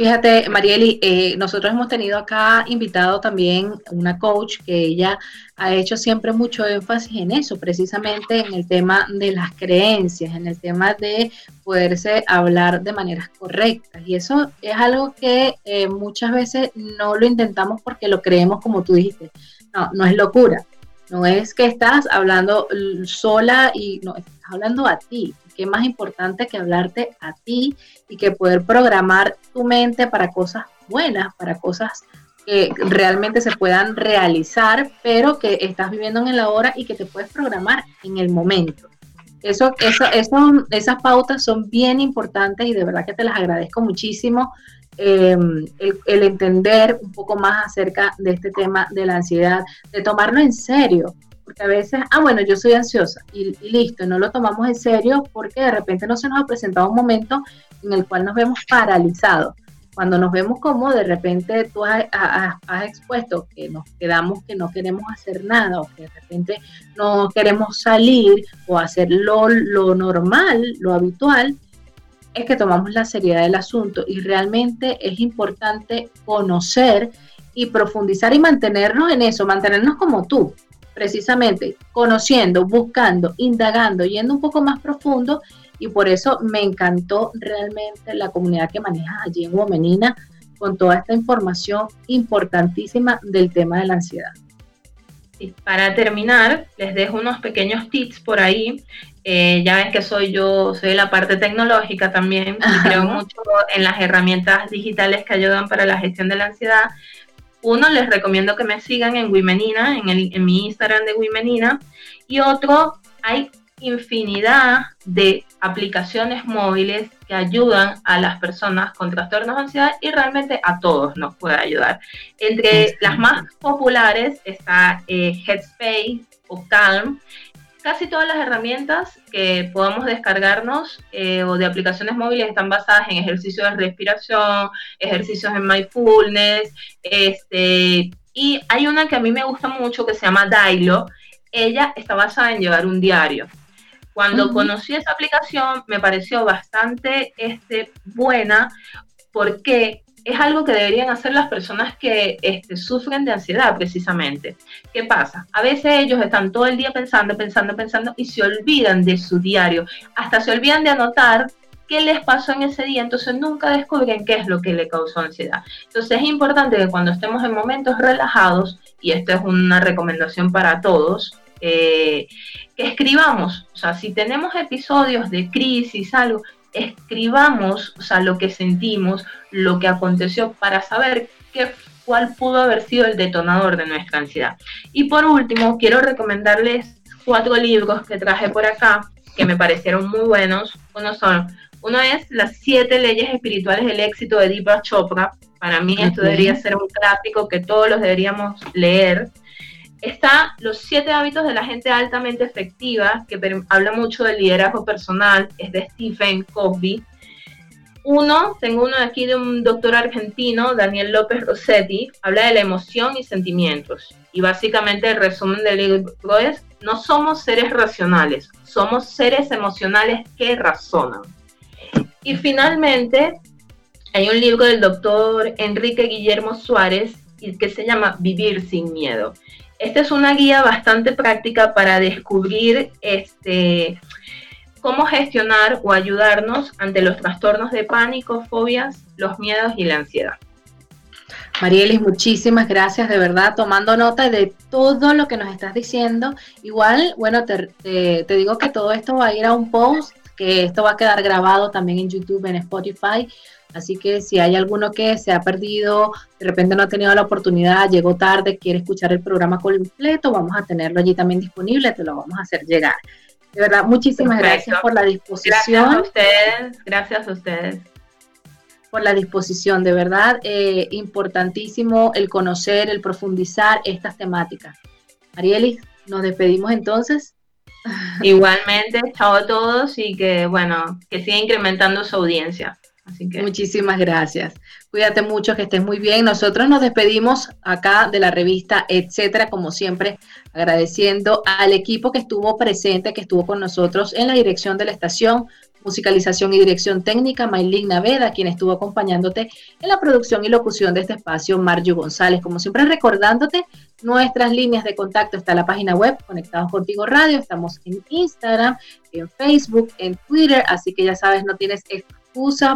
Fíjate, 0.00 0.48
Marieli, 0.48 0.98
eh, 1.02 1.36
nosotros 1.36 1.74
hemos 1.74 1.86
tenido 1.88 2.16
acá 2.16 2.64
invitado 2.66 3.20
también 3.20 3.74
una 3.90 4.18
coach 4.18 4.56
que 4.64 4.74
ella 4.74 5.18
ha 5.56 5.74
hecho 5.74 5.98
siempre 5.98 6.32
mucho 6.32 6.66
énfasis 6.66 7.20
en 7.20 7.30
eso, 7.32 7.58
precisamente 7.60 8.38
en 8.38 8.54
el 8.54 8.66
tema 8.66 9.06
de 9.12 9.32
las 9.32 9.52
creencias, 9.52 10.34
en 10.34 10.46
el 10.46 10.58
tema 10.58 10.94
de 10.94 11.30
poderse 11.62 12.24
hablar 12.26 12.80
de 12.82 12.94
maneras 12.94 13.28
correctas. 13.38 14.02
Y 14.06 14.14
eso 14.14 14.50
es 14.62 14.74
algo 14.74 15.12
que 15.12 15.56
eh, 15.66 15.86
muchas 15.86 16.32
veces 16.32 16.70
no 16.74 17.14
lo 17.16 17.26
intentamos 17.26 17.82
porque 17.82 18.08
lo 18.08 18.22
creemos 18.22 18.62
como 18.62 18.82
tú 18.82 18.94
dijiste. 18.94 19.30
No, 19.74 19.90
no 19.92 20.06
es 20.06 20.16
locura. 20.16 20.64
No 21.10 21.26
es 21.26 21.52
que 21.52 21.66
estás 21.66 22.08
hablando 22.10 22.68
sola 23.04 23.70
y 23.74 24.00
no, 24.02 24.16
estás 24.16 24.32
hablando 24.50 24.86
a 24.86 24.98
ti 24.98 25.34
qué 25.60 25.66
más 25.66 25.84
importante 25.84 26.46
que 26.46 26.56
hablarte 26.56 27.10
a 27.20 27.34
ti 27.34 27.76
y 28.08 28.16
que 28.16 28.30
poder 28.30 28.62
programar 28.62 29.36
tu 29.52 29.62
mente 29.62 30.06
para 30.06 30.28
cosas 30.28 30.64
buenas, 30.88 31.34
para 31.34 31.60
cosas 31.60 32.02
que 32.46 32.72
realmente 32.78 33.42
se 33.42 33.50
puedan 33.52 33.94
realizar, 33.94 34.90
pero 35.02 35.38
que 35.38 35.58
estás 35.60 35.90
viviendo 35.90 36.20
en 36.20 36.28
el 36.28 36.40
ahora 36.40 36.72
y 36.74 36.86
que 36.86 36.94
te 36.94 37.04
puedes 37.04 37.30
programar 37.30 37.84
en 38.02 38.16
el 38.16 38.30
momento. 38.30 38.88
Eso, 39.42 39.74
eso, 39.80 40.06
eso, 40.06 40.66
esas 40.70 41.02
pautas 41.02 41.44
son 41.44 41.68
bien 41.68 42.00
importantes 42.00 42.66
y 42.66 42.72
de 42.72 42.84
verdad 42.84 43.04
que 43.04 43.12
te 43.12 43.24
las 43.24 43.36
agradezco 43.36 43.82
muchísimo. 43.82 44.54
Em, 44.96 45.66
el, 45.78 46.22
entender 46.22 46.98
un 47.02 47.12
poco 47.12 47.36
más 47.36 47.66
acerca 47.66 48.14
de 48.16 48.30
este 48.30 48.50
tema 48.50 48.88
de 48.92 49.04
la 49.04 49.16
ansiedad, 49.16 49.60
de 49.92 50.00
tomarlo 50.00 50.40
en 50.40 50.54
serio, 50.54 51.14
porque 51.50 51.64
a 51.64 51.66
veces, 51.66 52.00
ah, 52.12 52.20
bueno, 52.20 52.42
yo 52.42 52.54
soy 52.54 52.74
ansiosa 52.74 53.22
y, 53.32 53.56
listo, 53.68 54.06
no 54.06 54.20
lo 54.20 54.30
tomamos 54.30 54.68
en 54.68 54.76
serio 54.76 55.24
porque 55.32 55.60
de 55.60 55.72
repente 55.72 56.06
no 56.06 56.16
se 56.16 56.28
nos 56.28 56.40
ha 56.40 56.46
presentado 56.46 56.88
un 56.88 56.94
momento 56.94 57.42
en 57.82 57.92
el 57.92 58.06
cual 58.06 58.24
nos 58.24 58.36
vemos 58.36 58.60
paralizados. 58.68 59.56
Cuando 59.92 60.16
nos 60.16 60.30
vemos 60.30 60.60
como 60.60 60.92
de 60.92 61.02
repente 61.02 61.68
tú 61.74 61.84
has, 61.84 62.04
expuesto 62.84 63.48
que 63.52 63.68
nos 63.68 63.82
quedamos 63.98 64.44
que 64.44 64.54
no 64.54 64.70
queremos 64.70 65.02
hacer 65.12 65.44
nada 65.44 65.80
o 65.80 65.90
que 65.96 66.02
de 66.02 66.08
repente 66.20 66.58
no 66.96 67.28
queremos 67.34 67.80
salir 67.80 68.44
o 68.68 68.78
hacer 68.78 69.08
lo, 69.10 69.48
lo 69.48 69.96
normal, 69.96 70.62
lo 70.78 70.94
habitual, 70.94 71.56
es 72.32 72.44
que 72.44 72.54
tomamos 72.54 72.92
la 72.92 73.04
seriedad 73.04 73.42
del 73.42 73.56
asunto 73.56 74.04
y 74.06 74.20
realmente 74.20 75.04
es 75.04 75.18
importante 75.18 76.10
conocer 76.24 77.10
y 77.54 77.66
profundizar 77.66 78.32
y 78.32 78.38
mantenernos 78.38 79.10
en 79.10 79.22
eso, 79.22 79.44
mantenernos 79.44 79.96
como 79.96 80.28
tú, 80.28 80.54
precisamente 81.00 81.78
conociendo, 81.92 82.66
buscando, 82.66 83.32
indagando, 83.38 84.04
yendo 84.04 84.34
un 84.34 84.40
poco 84.42 84.60
más 84.60 84.80
profundo 84.80 85.40
y 85.78 85.88
por 85.88 86.10
eso 86.10 86.38
me 86.42 86.60
encantó 86.60 87.30
realmente 87.32 88.12
la 88.12 88.28
comunidad 88.28 88.70
que 88.70 88.80
manejas 88.80 89.16
allí 89.24 89.46
en 89.46 89.54
Womenina 89.54 90.14
con 90.58 90.76
toda 90.76 90.96
esta 90.96 91.14
información 91.14 91.86
importantísima 92.06 93.18
del 93.22 93.50
tema 93.50 93.78
de 93.78 93.86
la 93.86 93.94
ansiedad. 93.94 94.32
Y 95.38 95.52
para 95.52 95.94
terminar, 95.94 96.66
les 96.76 96.94
dejo 96.94 97.16
unos 97.16 97.38
pequeños 97.38 97.88
tips 97.88 98.20
por 98.20 98.38
ahí. 98.38 98.84
Eh, 99.24 99.62
ya 99.64 99.76
ven 99.76 99.92
que 99.92 100.02
soy 100.02 100.32
yo, 100.32 100.74
soy 100.74 100.90
de 100.90 100.94
la 100.96 101.08
parte 101.08 101.38
tecnológica 101.38 102.12
también, 102.12 102.58
creo 102.82 103.04
mucho 103.04 103.36
en 103.74 103.84
las 103.84 103.98
herramientas 104.02 104.70
digitales 104.70 105.24
que 105.24 105.32
ayudan 105.32 105.66
para 105.66 105.86
la 105.86 105.96
gestión 105.96 106.28
de 106.28 106.36
la 106.36 106.46
ansiedad. 106.46 106.90
Uno, 107.62 107.88
les 107.88 108.08
recomiendo 108.08 108.56
que 108.56 108.64
me 108.64 108.80
sigan 108.80 109.16
en 109.16 109.30
Wimenina, 109.30 109.98
en, 109.98 110.08
el, 110.08 110.30
en 110.34 110.44
mi 110.44 110.66
Instagram 110.66 111.04
de 111.04 111.14
Wimenina. 111.14 111.80
Y 112.26 112.40
otro, 112.40 112.98
hay 113.22 113.50
infinidad 113.80 114.86
de 115.04 115.44
aplicaciones 115.60 116.44
móviles 116.44 117.10
que 117.26 117.34
ayudan 117.34 118.00
a 118.04 118.20
las 118.20 118.38
personas 118.38 118.92
con 118.96 119.10
trastornos 119.10 119.56
de 119.56 119.62
ansiedad 119.62 119.92
y 120.00 120.10
realmente 120.10 120.60
a 120.62 120.78
todos 120.78 121.16
nos 121.16 121.36
puede 121.36 121.56
ayudar. 121.56 122.00
Entre 122.38 122.96
las 123.00 123.18
más 123.18 123.42
populares 123.58 124.40
está 124.44 125.02
eh, 125.06 125.32
Headspace 125.46 126.20
o 126.48 126.66
Calm, 126.68 127.20
casi 127.82 128.06
todas 128.06 128.26
las 128.26 128.36
herramientas 128.36 129.18
que 129.30 129.70
podamos 129.72 130.04
descargarnos 130.04 131.00
eh, 131.12 131.42
o 131.44 131.56
de 131.56 131.66
aplicaciones 131.66 132.14
móviles 132.16 132.48
están 132.48 132.68
basadas 132.68 133.08
en 133.08 133.18
ejercicios 133.18 133.70
de 133.70 133.76
respiración, 133.76 134.70
ejercicios 134.98 135.52
en 135.54 135.66
mindfulness, 135.66 136.72
este, 137.02 138.10
y 138.32 138.60
hay 138.68 138.86
una 138.86 139.08
que 139.08 139.16
a 139.16 139.20
mí 139.20 139.32
me 139.32 139.44
gusta 139.44 139.68
mucho 139.68 140.06
que 140.06 140.14
se 140.14 140.26
llama 140.26 140.46
Dailo. 140.46 141.06
Ella 141.50 141.92
está 141.96 142.14
basada 142.14 142.52
en 142.52 142.60
llevar 142.60 142.86
un 142.86 143.00
diario. 143.00 143.48
Cuando 144.12 144.52
conocí 144.52 144.94
esa 144.94 145.12
aplicación 145.12 145.84
me 145.86 146.00
pareció 146.00 146.44
bastante 146.44 147.32
este, 147.36 147.92
buena 148.04 148.70
porque 149.32 150.04
es 150.24 150.38
algo 150.38 150.64
que 150.64 150.72
deberían 150.72 151.10
hacer 151.10 151.32
las 151.32 151.48
personas 151.48 151.96
que 151.96 152.36
este, 152.42 152.76
sufren 152.76 153.24
de 153.24 153.32
ansiedad 153.32 153.76
precisamente. 153.76 154.56
¿Qué 154.92 155.04
pasa? 155.04 155.46
A 155.52 155.62
veces 155.62 155.92
ellos 155.98 156.20
están 156.22 156.52
todo 156.52 156.66
el 156.66 156.76
día 156.76 156.92
pensando, 156.92 157.36
pensando, 157.36 157.74
pensando 157.76 158.14
y 158.16 158.26
se 158.26 158.42
olvidan 158.42 159.02
de 159.02 159.16
su 159.16 159.38
diario, 159.38 159.86
hasta 160.14 160.40
se 160.40 160.52
olvidan 160.52 160.84
de 160.84 160.90
anotar 160.90 161.46
qué 161.88 162.00
les 162.00 162.20
pasó 162.20 162.52
en 162.52 162.62
ese 162.62 162.84
día, 162.84 163.02
entonces 163.02 163.34
nunca 163.34 163.70
descubren 163.70 164.24
qué 164.24 164.34
es 164.34 164.46
lo 164.46 164.60
que 164.60 164.72
le 164.72 164.86
causó 164.88 165.20
ansiedad. 165.20 165.64
Entonces 165.86 166.18
es 166.18 166.24
importante 166.24 166.76
que 166.76 166.86
cuando 166.86 167.10
estemos 167.10 167.42
en 167.42 167.52
momentos 167.52 167.98
relajados, 167.98 168.78
y 169.00 169.10
esto 169.10 169.32
es 169.32 169.40
una 169.42 169.80
recomendación 169.80 170.52
para 170.52 170.80
todos, 170.80 171.36
eh, 171.60 172.28
que 172.76 172.86
escribamos, 172.86 173.66
o 173.74 173.76
sea, 173.76 173.94
si 173.94 174.12
tenemos 174.12 174.54
episodios 174.54 175.30
de 175.30 175.50
crisis, 175.50 176.14
algo, 176.14 176.42
escribamos, 176.72 177.94
o 177.98 178.02
sea, 178.02 178.20
lo 178.20 178.38
que 178.38 178.50
sentimos, 178.50 179.24
lo 179.50 179.78
que 179.78 179.88
aconteció 179.88 180.52
para 180.52 180.82
saber 180.82 181.28
qué, 181.52 181.72
cuál 182.04 182.34
pudo 182.36 182.62
haber 182.62 182.82
sido 182.82 183.06
el 183.06 183.16
detonador 183.16 183.76
de 183.76 183.86
nuestra 183.86 184.18
ansiedad. 184.18 184.56
Y 184.92 185.04
por 185.04 185.24
último, 185.24 185.78
quiero 185.78 186.00
recomendarles 186.00 187.00
cuatro 187.24 187.54
libros 187.56 188.06
que 188.06 188.18
traje 188.18 188.48
por 188.48 188.66
acá 188.66 189.10
que 189.36 189.44
me 189.44 189.56
parecieron 189.56 190.08
muy 190.08 190.20
buenos. 190.20 190.78
Uno 190.94 191.14
son, 191.14 191.46
uno 191.82 192.00
es 192.00 192.26
Las 192.30 192.56
siete 192.58 192.98
leyes 192.98 193.32
espirituales 193.32 193.86
del 193.86 194.00
éxito 194.00 194.38
de 194.38 194.48
Deepak 194.48 194.82
Chopra. 194.82 195.32
Para 195.58 195.80
mí 195.80 195.96
esto 195.98 196.22
debería 196.22 196.56
ser 196.56 196.76
un 196.76 196.88
clásico 196.88 197.48
que 197.48 197.60
todos 197.60 197.88
los 197.88 198.00
deberíamos 198.00 198.60
leer 198.74 199.30
está 200.00 200.54
Los 200.58 200.78
siete 200.78 201.12
hábitos 201.12 201.44
de 201.44 201.54
la 201.54 201.64
gente 201.64 201.90
altamente 201.90 202.44
efectiva, 202.44 203.24
que 203.28 203.40
habla 203.68 203.92
mucho 203.92 204.24
del 204.24 204.38
liderazgo 204.38 204.84
personal, 204.84 205.48
es 205.58 205.72
de 205.72 205.88
Stephen 205.92 206.44
Covey. 206.44 207.02
Uno, 208.04 208.56
tengo 208.60 208.84
uno 208.84 208.96
aquí 208.98 209.26
de 209.26 209.36
un 209.36 209.62
doctor 209.62 209.94
argentino, 209.94 210.74
Daniel 210.74 211.12
López 211.12 211.44
Rossetti, 211.46 212.08
habla 212.22 212.46
de 212.46 212.54
la 212.54 212.60
emoción 212.60 213.16
y 213.16 213.24
sentimientos. 213.24 214.14
Y 214.32 214.40
básicamente 214.40 215.10
el 215.10 215.16
resumen 215.16 215.62
del 215.62 215.76
libro 215.76 216.38
es, 216.38 216.64
no 216.80 216.96
somos 216.96 217.42
seres 217.42 217.70
racionales, 217.70 218.48
somos 218.64 219.06
seres 219.10 219.50
emocionales 219.50 220.26
que 220.38 220.56
razonan. 220.56 221.22
Y 222.22 222.36
finalmente, 222.36 223.40
hay 224.14 224.28
un 224.28 224.40
libro 224.40 224.64
del 224.64 224.80
doctor 224.80 225.54
Enrique 225.58 226.04
Guillermo 226.04 226.54
Suárez 226.54 227.12
que 227.58 227.70
se 227.70 227.84
llama 227.84 228.16
Vivir 228.18 228.66
sin 228.68 228.92
miedo. 228.92 229.34
Esta 229.80 230.00
es 230.00 230.10
una 230.10 230.34
guía 230.34 230.62
bastante 230.62 231.12
práctica 231.12 231.72
para 231.72 232.00
descubrir 232.00 232.92
este, 233.00 233.98
cómo 234.82 235.06
gestionar 235.06 235.80
o 235.82 235.92
ayudarnos 235.92 236.72
ante 236.76 237.00
los 237.00 237.16
trastornos 237.16 237.70
de 237.70 237.84
pánico, 237.84 238.44
fobias, 238.44 238.98
los 239.16 239.38
miedos 239.38 239.72
y 239.78 239.84
la 239.84 239.96
ansiedad. 239.96 240.34
Marielis, 241.62 242.02
muchísimas 242.02 242.68
gracias, 242.68 243.08
de 243.08 243.16
verdad, 243.16 243.54
tomando 243.56 243.96
nota 243.96 244.28
de 244.28 244.52
todo 244.68 245.14
lo 245.14 245.26
que 245.26 245.38
nos 245.38 245.50
estás 245.50 245.72
diciendo. 245.72 246.34
Igual, 246.62 247.14
bueno, 247.16 247.46
te, 247.46 247.68
te, 247.82 248.36
digo 248.36 248.58
que 248.58 248.68
todo 248.68 248.92
esto 248.92 249.16
va 249.16 249.28
a 249.28 249.34
ir 249.34 249.46
a 249.46 249.54
un 249.54 249.70
post, 249.70 250.14
que 250.36 250.64
esto 250.64 250.82
va 250.82 250.90
a 250.90 250.96
quedar 250.98 251.22
grabado 251.22 251.70
también 251.70 252.00
en 252.00 252.10
YouTube, 252.10 252.44
en 252.44 252.56
Spotify, 252.56 253.26
Así 253.74 253.96
que 253.96 254.20
si 254.20 254.38
hay 254.38 254.56
alguno 254.56 254.90
que 254.90 255.16
se 255.18 255.32
ha 255.32 255.40
perdido, 255.40 256.12
de 256.38 256.46
repente 256.46 256.74
no 256.74 256.82
ha 256.82 256.88
tenido 256.88 257.14
la 257.14 257.22
oportunidad, 257.22 257.88
llegó 257.88 258.16
tarde, 258.16 258.58
quiere 258.58 258.80
escuchar 258.80 259.12
el 259.12 259.20
programa 259.20 259.58
completo, 259.58 260.32
vamos 260.32 260.52
a 260.56 260.64
tenerlo 260.64 261.00
allí 261.00 261.14
también 261.14 261.40
disponible, 261.40 261.92
te 261.92 262.04
lo 262.04 262.16
vamos 262.16 262.38
a 262.38 262.42
hacer 262.42 262.64
llegar. 262.66 262.96
De 263.52 263.60
verdad, 263.60 263.84
muchísimas 263.84 264.38
gracias 264.38 264.80
por 264.80 264.94
la 264.94 265.02
disposición. 265.02 265.60
Gracias 265.64 265.94
a 265.94 266.00
ustedes, 266.00 266.84
gracias 266.84 267.28
a 267.28 267.32
ustedes. 267.32 267.80
Por 268.90 269.02
la 269.02 269.14
disposición, 269.14 269.84
de 269.84 269.92
verdad, 269.92 270.40
eh, 270.42 270.88
importantísimo 270.90 272.12
el 272.14 272.28
conocer, 272.28 272.90
el 272.90 273.00
profundizar 273.00 273.80
estas 273.84 274.16
temáticas. 274.16 274.76
Arielis, 275.36 275.80
nos 276.06 276.22
despedimos 276.22 276.72
entonces. 276.72 277.34
Igualmente, 278.22 279.00
chao 279.16 279.34
a 279.34 279.46
todos 279.46 279.96
y 279.96 280.16
que, 280.16 280.46
bueno, 280.46 280.98
que 281.08 281.24
siga 281.24 281.38
incrementando 281.38 282.04
su 282.04 282.16
audiencia. 282.16 282.79
Así 283.10 283.28
que 283.28 283.42
muchísimas 283.42 283.98
gracias. 283.98 284.54
Cuídate 284.90 285.22
mucho, 285.22 285.56
que 285.56 285.62
estés 285.62 285.82
muy 285.82 285.98
bien. 285.98 286.24
Nosotros 286.24 286.68
nos 286.68 286.80
despedimos 286.80 287.48
acá 287.62 288.08
de 288.10 288.20
la 288.20 288.30
revista, 288.30 288.86
etcétera, 288.88 289.50
como 289.50 289.70
siempre, 289.70 290.18
agradeciendo 290.52 291.42
al 291.44 291.72
equipo 291.72 292.12
que 292.12 292.20
estuvo 292.20 292.56
presente, 292.56 293.12
que 293.12 293.22
estuvo 293.22 293.46
con 293.46 293.60
nosotros 293.60 294.14
en 294.14 294.28
la 294.28 294.34
dirección 294.34 294.78
de 294.78 294.84
la 294.86 294.92
estación, 294.92 295.46
musicalización 295.84 296.52
y 296.52 296.58
dirección 296.58 297.02
técnica, 297.02 297.46
Maylin 297.46 297.88
Naveda, 297.88 298.32
quien 298.32 298.46
estuvo 298.46 298.72
acompañándote 298.72 299.48
en 299.80 299.88
la 299.88 299.98
producción 299.98 300.44
y 300.44 300.48
locución 300.48 300.92
de 300.94 301.00
este 301.00 301.14
espacio, 301.14 301.58
Marjo 301.58 301.94
González. 301.94 302.40
Como 302.42 302.58
siempre, 302.58 302.84
recordándote 302.84 303.64
nuestras 304.02 304.52
líneas 304.52 304.84
de 304.84 304.94
contacto, 304.94 305.36
está 305.36 305.54
la 305.54 305.66
página 305.66 305.94
web 305.94 306.16
Conectados 306.26 306.70
Contigo 306.70 307.06
Radio, 307.06 307.38
estamos 307.38 307.80
en 307.84 308.04
Instagram, 308.08 308.76
en 309.12 309.28
Facebook, 309.28 309.92
en 309.98 310.18
Twitter, 310.28 310.62
así 310.68 310.94
que 310.94 311.04
ya 311.04 311.14
sabes, 311.14 311.44
no 311.44 311.56
tienes 311.56 311.82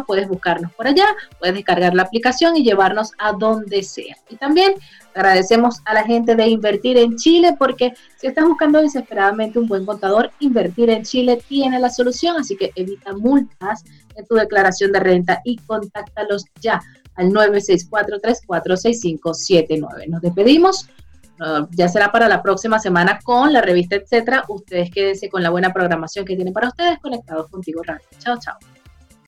puedes 0.05 0.27
buscarnos 0.27 0.71
por 0.73 0.87
allá, 0.87 1.05
puedes 1.39 1.55
descargar 1.55 1.93
la 1.93 2.03
aplicación 2.03 2.57
y 2.57 2.63
llevarnos 2.63 3.11
a 3.17 3.31
donde 3.33 3.83
sea. 3.83 4.17
Y 4.29 4.35
también 4.35 4.73
agradecemos 5.13 5.81
a 5.85 5.93
la 5.93 6.03
gente 6.03 6.35
de 6.35 6.47
Invertir 6.47 6.97
en 6.97 7.15
Chile 7.15 7.55
porque 7.57 7.93
si 8.17 8.27
estás 8.27 8.45
buscando 8.45 8.81
desesperadamente 8.81 9.59
un 9.59 9.67
buen 9.67 9.85
contador, 9.85 10.31
Invertir 10.39 10.89
en 10.89 11.03
Chile 11.03 11.41
tiene 11.47 11.79
la 11.79 11.89
solución, 11.89 12.35
así 12.37 12.57
que 12.57 12.71
evita 12.75 13.13
multas 13.13 13.83
en 14.15 14.25
tu 14.25 14.35
declaración 14.35 14.91
de 14.91 14.99
renta 14.99 15.41
y 15.43 15.57
contáctalos 15.57 16.45
ya 16.61 16.81
al 17.15 17.31
964346579. 17.31 20.07
Nos 20.07 20.21
despedimos. 20.21 20.87
ya 21.71 21.89
será 21.89 22.13
para 22.13 22.29
la 22.29 22.41
próxima 22.41 22.79
semana 22.79 23.19
con 23.23 23.51
la 23.51 23.61
revista, 23.61 23.97
etcétera. 23.97 24.45
Ustedes 24.47 24.89
quédense 24.89 25.27
con 25.29 25.43
la 25.43 25.49
buena 25.49 25.73
programación 25.73 26.23
que 26.25 26.33
tienen 26.35 26.53
para 26.53 26.69
ustedes 26.69 26.97
conectados 26.99 27.49
contigo 27.49 27.83
Radio. 27.83 28.07
Chao, 28.19 28.39
chao. 28.39 28.55